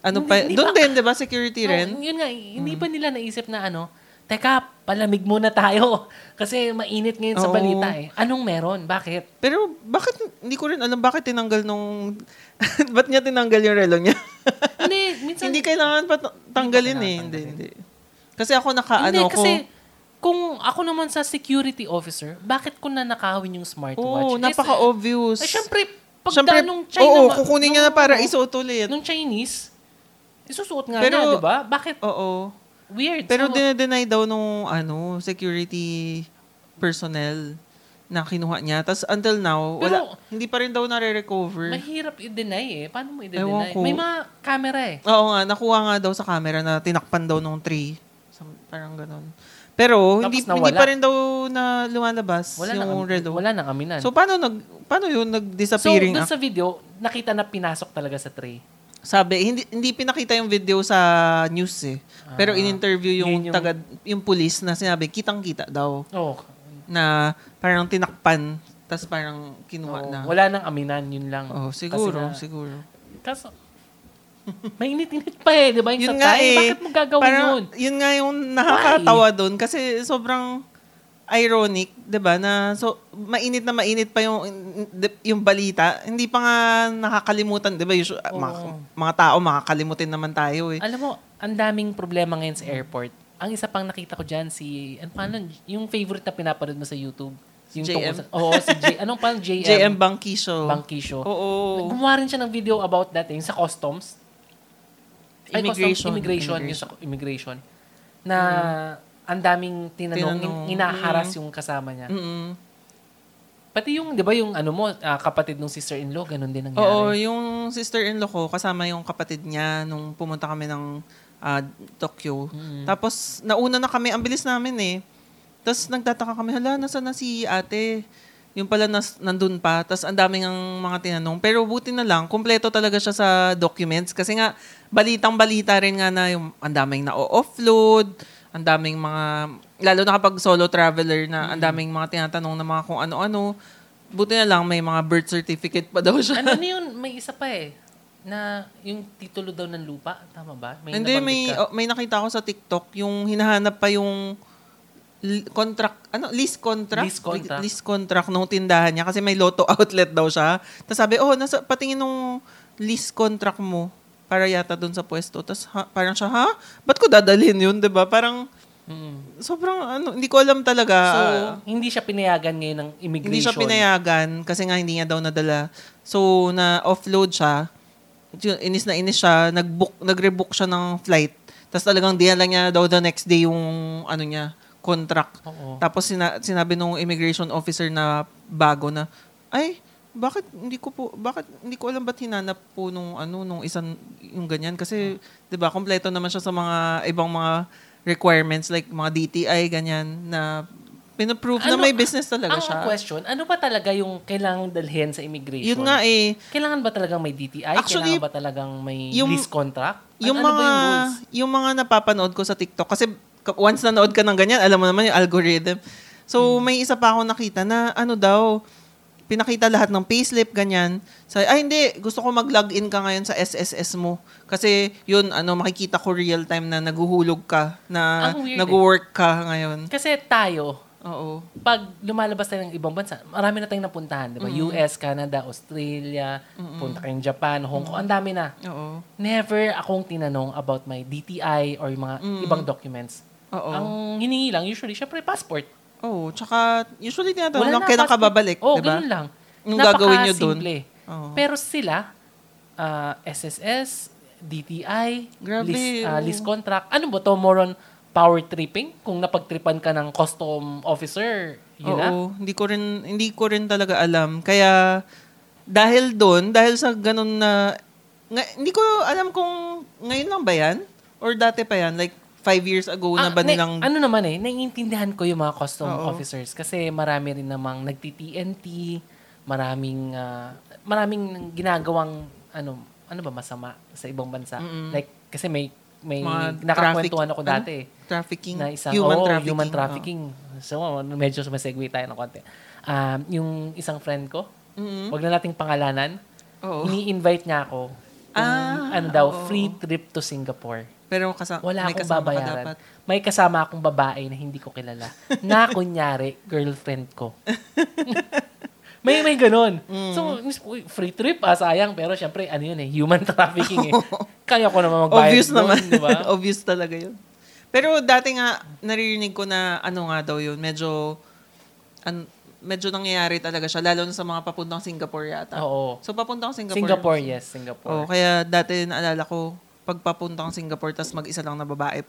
Ano 0.00 0.25
Hindi- 0.25 0.28
pa, 0.28 0.35
hindi 0.40 0.57
doon 0.57 0.73
din, 0.73 0.90
di 0.97 1.02
ba, 1.04 1.12
security 1.12 1.62
Oo, 1.69 1.71
rin? 1.71 1.88
yun 2.00 2.16
nga, 2.16 2.28
hindi 2.28 2.73
ba 2.73 2.87
nila 2.88 3.12
naisip 3.12 3.52
na 3.52 3.69
ano, 3.69 3.92
teka, 4.25 4.64
palamig 4.88 5.26
muna 5.26 5.52
tayo. 5.52 6.09
Kasi 6.40 6.73
mainit 6.73 7.21
ngayon 7.21 7.37
sa 7.37 7.50
Oo. 7.50 7.54
balita 7.54 7.92
eh. 7.92 8.09
Anong 8.16 8.40
meron? 8.40 8.80
Bakit? 8.88 9.42
Pero 9.45 9.76
bakit, 9.85 10.16
hindi 10.40 10.57
ko 10.57 10.73
rin 10.73 10.80
alam 10.80 10.97
bakit 10.99 11.28
tinanggal 11.28 11.66
nung, 11.66 12.16
ba't 12.97 13.12
niya 13.12 13.21
tinanggal 13.21 13.61
yung 13.61 13.76
relo 13.76 13.97
niya? 14.00 14.16
hindi, 14.87 15.21
minsan... 15.26 15.52
hindi 15.52 15.61
kailangan 15.61 16.09
pa 16.09 16.16
ta- 16.16 16.37
tanggalin 16.54 16.97
Hindi 16.97 17.11
eh. 17.11 17.19
Hindi, 17.21 17.40
hindi. 17.45 17.69
Kasi 18.38 18.57
ako 18.57 18.73
naka, 18.73 19.04
hindi, 19.04 19.21
ano 19.21 19.28
ko, 19.28 19.37
kasi 19.37 19.69
kung 20.16 20.57
ako 20.57 20.80
naman 20.80 21.12
sa 21.12 21.21
security 21.21 21.85
officer, 21.85 22.40
bakit 22.40 22.76
ko 22.80 22.88
na 22.88 23.04
nakawin 23.04 23.61
yung 23.61 23.69
smartwatch? 23.69 24.00
oo, 24.00 24.37
Eh, 24.37 24.40
napaka-obvious. 24.40 25.45
Ay, 25.45 25.49
syempre, 25.49 25.80
pag 26.21 26.33
Syempre, 26.37 26.61
nung 26.61 26.85
China, 26.85 27.25
oo, 27.25 27.33
kukunin 27.33 27.73
niya 27.73 27.83
na 27.88 27.92
para 27.92 28.21
isuot 28.21 28.52
ulit. 28.54 28.88
Nung 28.92 29.00
Chinese, 29.00 29.70
isusuot 30.50 30.87
nga 30.87 30.99
Pero- 30.99 31.23
niya, 31.23 31.33
di 31.33 31.40
ba? 31.40 31.57
Bakit? 31.62 31.97
Oo. 32.02 32.50
Weird. 32.90 33.25
Pero 33.25 33.47
So, 33.47 33.54
dinedeny 33.54 34.02
daw 34.04 34.26
nung 34.26 34.66
ano, 34.66 35.23
security 35.23 36.26
personnel 36.76 37.54
na 38.07 38.26
kinuha 38.26 38.59
niya. 38.59 38.83
Tapos 38.83 39.07
until 39.07 39.38
now, 39.38 39.78
wala, 39.78 40.02
Pero- 40.02 40.19
hindi 40.28 40.50
pa 40.50 40.59
rin 40.59 40.69
daw 40.69 40.83
nare-recover. 40.85 41.71
mahirap 41.71 42.19
i-deny 42.19 42.66
eh. 42.76 42.87
Paano 42.88 43.14
mo 43.14 43.21
Ewan 43.23 43.30
i-deny? 43.30 43.71
ko. 43.71 43.78
May 43.80 43.95
mga 43.95 44.14
camera 44.40 44.80
eh. 44.83 44.99
Oo 45.00 45.25
nga, 45.30 45.40
nakuha 45.47 45.78
nga 45.80 45.97
daw 46.00 46.12
sa 46.12 46.26
camera 46.26 46.59
na 46.59 46.78
tinakpan 46.78 47.25
daw 47.25 47.38
nung 47.38 47.62
tree. 47.62 47.95
Some- 48.30 48.59
Parang 48.66 48.99
ganun. 48.99 49.23
Pero 49.73 50.19
hindi 50.19 50.42
Tapos 50.42 50.50
nawala. 50.50 50.61
hindi 50.61 50.73
pa 50.75 50.85
rin 50.85 50.99
daw 50.99 51.14
na 51.47 51.62
lumalabas 51.87 52.59
Wala 52.59 52.75
yung 52.75 52.83
nang, 52.85 53.09
relo. 53.09 53.30
wala 53.33 53.50
nang 53.50 53.64
aminan. 53.66 53.99
So 53.99 54.11
paano 54.11 54.37
nag 54.37 54.54
paano 54.85 55.07
yun 55.07 55.25
So, 55.25 55.33
nag-disappearing 55.33 56.12
dun 56.12 56.21
act? 56.21 56.28
sa 56.28 56.37
video, 56.37 56.66
nakita 56.99 57.30
na 57.30 57.42
pinasok 57.42 57.88
talaga 57.88 58.19
sa 58.19 58.28
tray. 58.28 58.59
Sabi 59.00 59.40
hindi 59.42 59.62
hindi 59.66 59.90
pinakita 59.90 60.37
yung 60.37 60.47
video 60.47 60.80
sa 60.80 60.99
news 61.49 61.73
eh. 61.83 61.99
Pero 62.35 62.52
Ah, 62.52 62.57
in-interview 62.57 63.25
yung, 63.25 63.30
yun 63.33 63.42
yung- 63.49 63.54
taga 63.54 63.73
yung 64.04 64.21
police 64.21 64.61
na 64.61 64.73
sinabi 64.73 65.07
kitang-kita 65.07 65.66
daw 65.66 66.04
Oh, 66.11 66.37
na 66.85 67.33
parang 67.57 67.85
tinakpan 67.85 68.61
tapos 68.85 69.07
parang 69.07 69.54
kinuha 69.66 70.00
oh, 70.00 70.11
na. 70.11 70.19
wala 70.25 70.42
nang 70.49 70.64
aminan, 70.64 71.07
yun 71.07 71.30
lang. 71.30 71.47
Oh, 71.47 71.71
siguro, 71.71 72.26
Kasi 72.26 72.26
nga- 72.26 72.40
siguro. 72.42 72.76
Kaso, 73.21 73.54
mainit-init 74.76 75.38
pa 75.38 75.52
eh, 75.52 75.71
di 75.71 75.78
ba? 75.78 75.95
Yung 75.95 76.02
Yun 76.02 76.11
sa 76.11 76.19
nga 76.19 76.33
tray, 76.35 76.42
eh. 76.42 76.57
bakit 76.57 76.80
mo 76.80 76.88
gagawin 76.90 77.23
parang, 77.23 77.47
yun? 77.47 77.64
Yun 77.78 77.97
nga 77.97 78.11
yung 78.19 78.30
nakakatawa 78.50 79.26
doon 79.30 79.54
kasi 79.54 79.78
sobrang 80.02 80.66
ironic, 81.30 81.94
'di 81.94 82.18
ba? 82.18 82.37
Na 82.37 82.75
so 82.75 82.99
mainit 83.14 83.62
na 83.62 83.70
mainit 83.70 84.10
pa 84.10 84.18
yung 84.20 84.42
yung 85.22 85.40
balita. 85.40 86.02
Hindi 86.02 86.26
pa 86.26 86.38
nga 86.42 86.56
nakakalimutan, 86.90 87.78
'di 87.78 87.87
ba? 87.87 87.94
Usually, 87.94 88.18
Oo. 88.18 88.37
mga, 88.37 88.58
mga 88.99 89.14
tao 89.14 89.37
makakalimutin 89.38 90.10
naman 90.10 90.34
tayo 90.34 90.75
eh. 90.75 90.82
Alam 90.82 90.99
mo, 90.99 91.10
ang 91.38 91.54
daming 91.54 91.94
problema 91.94 92.34
ngayon 92.34 92.58
sa 92.58 92.66
airport. 92.66 93.14
Ang 93.40 93.54
isa 93.54 93.64
pang 93.64 93.87
nakita 93.87 94.18
ko 94.18 94.26
dyan, 94.26 94.52
si, 94.52 94.99
ano 95.00 95.08
pa 95.08 95.25
nun, 95.25 95.49
yung 95.64 95.88
favorite 95.88 96.20
na 96.20 96.34
pinapanood 96.34 96.76
mo 96.76 96.84
sa 96.84 96.92
YouTube. 96.92 97.32
Yung 97.72 97.87
JM? 97.87 98.12
sa- 98.12 98.28
Oo, 98.37 98.52
si 98.58 98.75
J. 98.76 99.00
Anong 99.00 99.16
pang 99.16 99.38
JM? 99.38 99.64
JM 99.70 99.94
Bangkisho. 99.96 100.68
Bangkisho. 100.68 101.25
Oo. 101.25 101.88
Gumawa 101.88 102.20
rin 102.20 102.28
siya 102.28 102.37
ng 102.37 102.52
video 102.52 102.82
about 102.82 103.14
that, 103.16 103.30
eh, 103.30 103.38
yung 103.38 103.46
sa 103.46 103.56
customs. 103.56 104.20
Ay, 105.49 105.64
Immigration. 105.64 105.88
Customs, 105.88 106.10
immigration, 106.12 106.58
yung 106.68 106.76
sa 106.76 106.87
immigration. 107.00 107.56
Na 108.20 108.37
ang 109.30 109.38
daming 109.38 109.87
tinanong, 109.94 110.42
Tinanong. 110.42 110.66
in- 110.66 110.75
inaharas 110.75 111.30
yung 111.38 111.54
kasama 111.54 111.94
niya. 111.94 112.10
Mm-mm. 112.10 112.58
Pati 113.70 114.02
yung, 114.02 114.18
di 114.18 114.26
ba 114.26 114.34
yung 114.34 114.58
ano 114.58 114.75
mo, 114.75 114.90
ah, 114.90 115.14
kapatid 115.22 115.54
ng 115.54 115.70
sister-in-law, 115.70 116.26
ganun 116.26 116.50
din 116.50 116.66
nangyari. 116.66 116.82
Oo, 116.90 117.14
yung 117.14 117.70
sister-in-law 117.70 118.26
ko, 118.26 118.50
kasama 118.50 118.90
yung 118.90 119.06
kapatid 119.06 119.46
niya 119.46 119.87
nung 119.87 120.10
pumunta 120.18 120.50
kami 120.50 120.66
ng 120.66 120.99
ah, 121.38 121.62
Tokyo. 121.94 122.50
Mm. 122.50 122.90
Tapos, 122.90 123.38
nauna 123.46 123.78
na 123.78 123.87
kami, 123.87 124.10
ang 124.10 124.18
bilis 124.18 124.42
namin 124.42 124.75
eh. 124.82 124.96
Tapos, 125.62 125.87
nagtataka 125.87 126.34
kami, 126.34 126.50
hala, 126.50 126.82
nasa 126.82 126.99
na 126.99 127.14
si 127.14 127.46
ate? 127.46 128.02
Yung 128.58 128.66
pala 128.66 128.90
nas, 128.90 129.22
nandun 129.22 129.62
pa. 129.62 129.87
Tapos, 129.87 130.02
ang 130.02 130.18
daming 130.18 130.50
ang 130.50 130.58
mga 130.82 130.99
tinanong. 131.06 131.38
Pero 131.38 131.62
buti 131.62 131.94
na 131.94 132.02
lang, 132.02 132.26
kumpleto 132.26 132.75
talaga 132.75 132.99
siya 132.99 133.14
sa 133.14 133.28
documents. 133.54 134.10
Kasi 134.10 134.34
nga, 134.34 134.58
balitang-balita 134.90 135.78
rin 135.78 136.02
nga 136.02 136.10
na 136.10 136.26
yung 136.34 136.50
ang 136.58 136.75
daming 136.75 137.06
na-offload, 137.06 138.18
ang 138.50 138.64
daming 138.66 138.99
mga, 138.99 139.25
lalo 139.78 140.00
na 140.02 140.12
kapag 140.19 140.35
solo 140.42 140.66
traveler 140.66 141.30
na 141.30 141.54
ang 141.54 141.61
daming 141.62 141.90
mga 141.95 142.11
tinatanong 142.11 142.59
na 142.59 142.66
mga 142.66 142.83
kung 142.83 142.99
ano-ano. 142.99 143.54
Buti 144.11 144.42
na 144.42 144.47
lang, 144.47 144.66
may 144.66 144.83
mga 144.83 145.00
birth 145.07 145.30
certificate 145.30 145.87
pa 145.87 146.02
daw 146.02 146.19
siya. 146.19 146.42
ano 146.42 146.59
na 146.59 146.66
yun? 146.75 146.99
May 146.99 147.14
isa 147.14 147.30
pa 147.30 147.47
eh. 147.47 147.78
Na 148.26 148.66
yung 148.83 149.07
titulo 149.23 149.54
daw 149.54 149.71
ng 149.71 149.87
lupa. 149.87 150.19
Tama 150.35 150.59
ba? 150.59 150.75
May 150.83 150.99
Hindi, 150.99 151.14
may, 151.23 151.54
oh, 151.54 151.71
may 151.71 151.87
nakita 151.87 152.19
ko 152.19 152.26
sa 152.26 152.42
TikTok, 152.42 152.90
yung 152.99 153.30
hinahanap 153.30 153.78
pa 153.78 153.87
yung 153.87 154.35
contract, 155.54 156.11
ano, 156.11 156.33
lease 156.35 156.59
contract? 156.59 157.07
Lease 157.07 157.23
contract. 157.23 157.61
Lease 157.62 157.80
contract 157.85 158.28
nung 158.35 158.50
tindahan 158.50 158.90
niya 158.90 159.07
kasi 159.07 159.23
may 159.23 159.38
lotto 159.38 159.62
outlet 159.73 160.11
daw 160.11 160.26
siya. 160.26 160.59
Tapos 160.83 160.99
sabi, 160.99 161.23
oh, 161.23 161.38
nasa, 161.38 161.62
patingin 161.62 162.02
nung 162.02 162.42
lease 162.83 163.14
contract 163.14 163.62
mo 163.62 163.95
para 164.30 164.46
yata 164.46 164.78
doon 164.78 164.94
sa 164.94 165.02
pwesto. 165.02 165.42
Tapos 165.42 165.66
ha, 165.75 165.90
parang 165.90 166.14
siya, 166.14 166.30
ha? 166.30 166.54
Ba't 166.87 167.02
ko 167.02 167.10
dadalhin 167.10 167.58
yun, 167.58 167.82
'di 167.82 167.90
ba 167.90 168.06
Parang 168.06 168.46
Mm. 168.90 169.38
sobrang, 169.38 169.78
ano, 169.87 170.18
hindi 170.18 170.26
ko 170.26 170.42
alam 170.42 170.66
talaga. 170.66 170.96
So, 170.99 171.22
hindi 171.62 171.94
siya 171.94 172.02
pinayagan 172.02 172.58
ngayon 172.58 172.78
ng 172.82 172.90
immigration. 172.99 173.30
hindi 173.30 173.38
siya 173.38 173.54
pinayagan 173.54 174.42
kasi 174.42 174.66
nga 174.66 174.75
hindi 174.75 174.99
niya 174.99 175.06
daw 175.06 175.22
nadala. 175.22 175.70
So, 176.02 176.50
na-offload 176.50 177.30
siya. 177.30 177.70
Inis 178.58 178.90
na 178.90 178.99
inis 178.99 179.22
siya. 179.22 179.54
Nag-book, 179.54 179.94
nag-rebook 180.02 180.50
siya 180.50 180.66
ng 180.66 181.06
flight. 181.06 181.30
Tapos 181.70 181.87
talagang 181.87 182.18
dinala 182.18 182.42
niya 182.42 182.75
daw 182.75 182.90
the 182.90 182.99
next 182.99 183.30
day 183.30 183.46
yung 183.46 183.54
ano 184.10 184.22
niya, 184.26 184.58
contract. 184.82 185.38
Oo. 185.46 185.78
Tapos 185.78 186.10
sina- 186.10 186.42
sinabi 186.42 186.75
nung 186.75 186.99
immigration 186.99 187.46
officer 187.54 187.87
na 187.87 188.26
bago 188.50 188.90
na, 188.90 189.06
ay, 189.54 189.78
bakit 190.12 190.43
hindi 190.50 190.75
ko 190.75 190.90
po 190.90 191.02
bakit 191.12 191.47
hindi 191.61 191.75
ko 191.75 191.87
alam 191.87 192.02
ba't 192.02 192.17
hinanap 192.17 192.59
po 192.73 192.90
nung 192.90 193.14
ano 193.14 193.40
nung 193.40 193.62
isang 193.62 193.95
yung 194.21 194.45
ganyan 194.45 194.75
kasi 194.75 195.17
'di 195.47 195.55
ba 195.55 195.69
kompleto 195.69 196.09
naman 196.09 196.26
siya 196.26 196.40
sa 196.40 196.50
mga 196.50 196.76
ibang 197.07 197.29
mga 197.29 197.71
requirements 198.05 198.69
like 198.69 198.87
mga 198.87 199.11
DTI 199.12 199.62
ganyan 199.69 200.07
na 200.26 200.67
pinaprove 201.14 201.61
na 201.61 201.76
Ano- 201.76 201.85
may 201.85 201.93
business 201.93 202.25
talaga 202.26 202.57
ang 202.57 202.64
siya. 202.64 202.81
question, 202.81 203.21
ano 203.23 203.45
ba 203.45 203.55
talaga 203.55 203.93
yung 203.93 204.25
kailangang 204.25 204.73
dalhin 204.73 205.12
sa 205.12 205.21
immigration? 205.21 205.69
Yun 205.69 205.85
nga 205.85 206.00
eh. 206.00 206.33
Kailangan 206.49 206.81
ba 206.81 206.88
talagang 206.88 207.21
may 207.21 207.37
DTI? 207.37 207.76
Actually, 207.76 208.17
kailangan 208.17 208.25
ba 208.25 208.33
talagang 208.33 208.71
may 208.81 209.12
yung- 209.12 209.29
lease 209.29 209.45
contract? 209.45 210.00
An- 210.17 210.25
Yung 210.25 210.38
ano 210.38 210.49
mga 210.49 210.64
yung 210.64 210.81
rules? 210.81 211.12
yung 211.31 211.50
mga 211.52 211.71
napapanood 211.76 212.33
ko 212.33 212.40
sa 212.40 212.57
TikTok 212.57 212.88
kasi 212.88 213.05
ka- 213.43 213.52
once 213.55 213.85
nanood 213.85 214.11
ka 214.11 214.25
ng 214.25 214.33
ganyan, 214.35 214.59
alam 214.59 214.81
mo 214.81 214.88
naman 214.88 215.07
yung 215.07 215.17
algorithm. 215.19 215.76
So 216.25 216.57
Hmm. 216.57 216.64
may 216.64 216.81
isa 216.81 216.97
pa 216.97 217.12
ako 217.12 217.21
nakita 217.23 217.62
na 217.62 217.93
ano 217.93 218.17
daw 218.17 218.64
pinakita 219.30 219.70
lahat 219.70 219.94
ng 219.94 220.02
payslip 220.02 220.50
ganyan. 220.50 220.99
Sabi, 221.30 221.46
ay 221.46 221.62
hindi, 221.62 221.94
gusto 222.02 222.18
ko 222.18 222.34
mag-login 222.34 222.90
ka 222.90 222.99
ngayon 222.99 223.22
sa 223.22 223.38
SSS 223.38 223.94
mo. 223.94 224.18
Kasi 224.50 224.90
yun, 225.06 225.30
ano, 225.30 225.54
makikita 225.54 226.02
ko 226.02 226.10
real 226.10 226.42
time 226.50 226.66
na 226.66 226.82
naguhulog 226.82 227.46
ka, 227.46 227.78
na 227.87 228.34
weird 228.34 228.58
eh. 228.58 228.58
nag-work 228.58 229.14
ka 229.14 229.46
ngayon. 229.46 229.87
Kasi 229.87 230.18
tayo, 230.26 230.82
Oo. 231.06 231.46
pag 231.62 231.87
lumalabas 232.02 232.50
tayo 232.50 232.66
ng 232.66 232.75
ibang 232.75 232.90
bansa, 232.90 233.22
marami 233.30 233.62
na 233.62 233.70
tayong 233.70 233.87
napuntahan, 233.87 234.34
di 234.34 234.42
ba? 234.42 234.50
US, 234.50 234.99
Canada, 234.99 235.46
Australia, 235.46 236.42
punta 236.82 236.99
kayong 236.99 237.22
Japan, 237.22 237.62
Hong 237.62 237.87
Kong, 237.87 238.02
ang 238.02 238.10
dami 238.10 238.34
na. 238.34 238.50
Oo. 238.66 238.99
Never 239.14 239.70
akong 239.78 240.10
tinanong 240.10 240.50
about 240.58 240.90
my 240.90 241.06
DTI 241.06 241.78
or 241.78 241.94
mga 241.94 242.18
ibang 242.42 242.66
documents. 242.66 243.22
Oo. 243.54 243.70
Ang 243.70 243.87
hiningi 244.18 244.50
lang, 244.50 244.66
usually, 244.66 244.99
syempre, 244.99 245.22
passport. 245.22 245.64
Oo. 246.04 246.33
Tsaka, 246.33 246.88
usually 246.99 247.37
tinatanong 247.37 247.69
lang, 247.69 247.83
na, 247.85 247.88
kailan 247.88 248.09
ka 248.09 248.16
babalik, 248.16 248.59
Oo, 248.64 248.80
di 248.80 248.88
ba? 248.88 249.00
lang. 249.04 249.26
Yung 249.69 249.78
gagawin 249.78 250.19
nyo 250.25 250.35
dun. 250.35 250.59
Oo. 251.11 251.28
Pero 251.37 251.54
sila, 251.59 252.12
ah, 252.80 253.21
SSS, 253.25 254.09
DTI, 254.40 255.28
Grabe, 255.37 255.69
lease, 255.69 256.09
oo. 256.09 256.21
lease 256.25 256.40
contract. 256.40 256.88
Ano 256.88 257.12
ba 257.12 257.21
to? 257.21 257.37
More 257.37 257.61
on 257.61 257.73
power 258.11 258.40
tripping? 258.40 258.97
Kung 259.04 259.21
napagtripan 259.21 259.78
ka 259.78 259.92
ng 259.92 260.09
custom 260.16 260.80
officer, 260.83 261.61
yun 261.76 261.97
na? 262.00 262.09
Oo, 262.09 262.33
hindi 262.40 262.57
ko 262.57 262.64
rin 262.66 263.04
hindi 263.04 263.37
ko 263.37 263.52
rin 263.52 263.69
talaga 263.69 264.00
alam. 264.00 264.40
Kaya 264.40 265.04
dahil 265.69 266.16
doon, 266.16 266.57
dahil 266.57 266.80
sa 266.80 266.97
ganun 266.97 267.37
na 267.37 267.76
nga, 268.33 268.42
hindi 268.57 268.73
ko 268.73 268.80
alam 269.04 269.28
kung 269.30 269.85
ngayon 270.00 270.28
lang 270.33 270.42
ba 270.42 270.54
'yan 270.57 270.76
or 271.21 271.37
dati 271.37 271.62
pa 271.62 271.76
'yan 271.76 272.00
like 272.00 272.16
five 272.40 272.62
years 272.62 272.87
ago 272.87 273.14
na 273.14 273.28
Ah, 273.28 273.30
ba 273.30 273.40
na- 273.40 273.52
nilang 273.52 273.73
ano 273.78 273.97
naman 273.99 274.25
eh, 274.25 274.37
naiintindihan 274.37 275.12
ko 275.12 275.23
yung 275.23 275.38
mga 275.38 275.54
custom 275.54 275.87
Oo. 275.87 276.09
officers 276.09 276.50
kasi 276.50 276.88
marami 276.88 277.35
rin 277.35 277.44
namang 277.44 277.85
nagti-TNT, 277.85 278.64
maraming 279.44 280.12
ah, 280.12 280.56
maraming 280.82 281.23
ginagawang 281.52 282.25
ano 282.50 282.70
ano 283.06 283.20
ba 283.20 283.30
masama 283.30 283.75
sa 283.90 284.06
ibang 284.06 284.26
bansa. 284.26 284.56
Mm-mm. 284.56 284.90
Like 284.90 285.09
kasi 285.28 285.47
may 285.47 285.68
may 286.00 286.20
Mga 286.20 286.64
nakakwentuhan 286.64 287.28
traffic- 287.28 287.30
ako 287.30 287.42
ano? 287.42 287.50
dati. 287.52 287.76
trafficking, 288.09 288.56
na 288.56 288.66
isang 288.68 288.90
human 288.90 289.14
oo, 289.14 289.23
trafficking. 289.23 289.47
human 289.47 289.68
trafficking. 289.68 290.20
So, 290.59 290.80
medyo 291.04 291.40
sumasegue 291.40 291.87
tayo 291.87 292.04
ng 292.04 292.16
konti. 292.16 292.40
Um, 292.82 293.18
yung 293.30 293.49
isang 293.76 293.97
friend 293.99 294.26
ko, 294.26 294.49
Mm-mm. 294.75 295.12
wag 295.12 295.20
na 295.20 295.37
nating 295.37 295.52
pangalanan, 295.52 296.16
Oo. 296.59 296.88
ini-invite 296.88 297.44
niya 297.44 297.64
ako. 297.64 297.92
kung 298.30 298.42
Ah, 298.42 298.90
ano 298.92 299.11
daw, 299.11 299.26
oo. 299.28 299.44
free 299.44 299.70
trip 299.76 300.09
to 300.09 300.18
Singapore. 300.20 300.87
Pero 301.11 301.35
kasama, 301.35 301.59
Wala 301.61 301.83
may 301.85 301.90
akong 301.90 302.00
kasama 302.00 302.14
ka 302.14 302.23
babayaran. 302.25 302.64
dapat. 302.64 302.76
May 303.02 303.19
kasama 303.19 303.59
akong 303.61 303.83
babae 303.83 304.23
na 304.25 304.37
hindi 304.38 304.57
ko 304.57 304.71
kilala. 304.71 305.11
na 305.43 305.67
kunyari, 305.75 306.38
girlfriend 306.47 307.11
ko. 307.12 307.35
may 309.00 309.19
may 309.21 309.35
ganun. 309.35 309.81
Mm. 309.83 310.12
So, 310.12 310.21
uy, 310.69 310.85
free 310.85 311.11
trip 311.11 311.40
ah, 311.40 311.57
sayang. 311.57 311.93
Pero 311.93 312.12
syempre, 312.14 312.47
ano 312.47 312.62
yun 312.62 312.79
eh, 312.79 312.88
human 312.88 313.25
trafficking 313.29 313.90
eh. 313.90 313.93
Kaya 314.50 314.69
ko 314.69 314.79
naman 314.79 315.09
magbayad 315.09 315.31
Obvious 315.33 315.49
doon, 315.49 315.59
naman. 315.67 315.79
di 315.83 315.99
ba? 315.99 316.11
Obvious 316.29 316.61
talaga 316.61 316.95
yun. 316.95 317.14
Pero 317.71 317.99
dati 317.99 318.35
nga, 318.35 318.59
naririnig 318.79 319.31
ko 319.31 319.43
na 319.43 319.79
ano 319.81 320.07
nga 320.07 320.23
daw 320.25 320.38
yun, 320.38 320.59
medyo, 320.59 321.14
an, 322.02 322.26
medyo 322.61 322.90
nangyayari 322.90 323.38
talaga 323.38 323.64
siya, 323.64 323.81
lalo 323.81 324.02
na 324.02 324.12
sa 324.12 324.23
mga 324.23 324.43
papuntang 324.43 324.79
Singapore 324.79 325.33
yata. 325.33 325.59
Oo. 325.59 325.97
So, 326.02 326.11
papuntang 326.12 326.50
Singapore. 326.52 326.76
Singapore, 326.76 327.19
yes, 327.19 327.47
Oh, 327.47 327.52
Singapore. 327.57 328.05
kaya 328.07 328.43
dati 328.43 328.85
naalala 328.85 329.23
ko, 329.23 329.55
pag 329.90 329.99
papuntang 329.99 330.54
Singapore, 330.54 330.94
tas 330.94 331.11
mag-isa 331.11 331.42
lang 331.42 331.59
na 331.59 331.66
babae, 331.66 332.06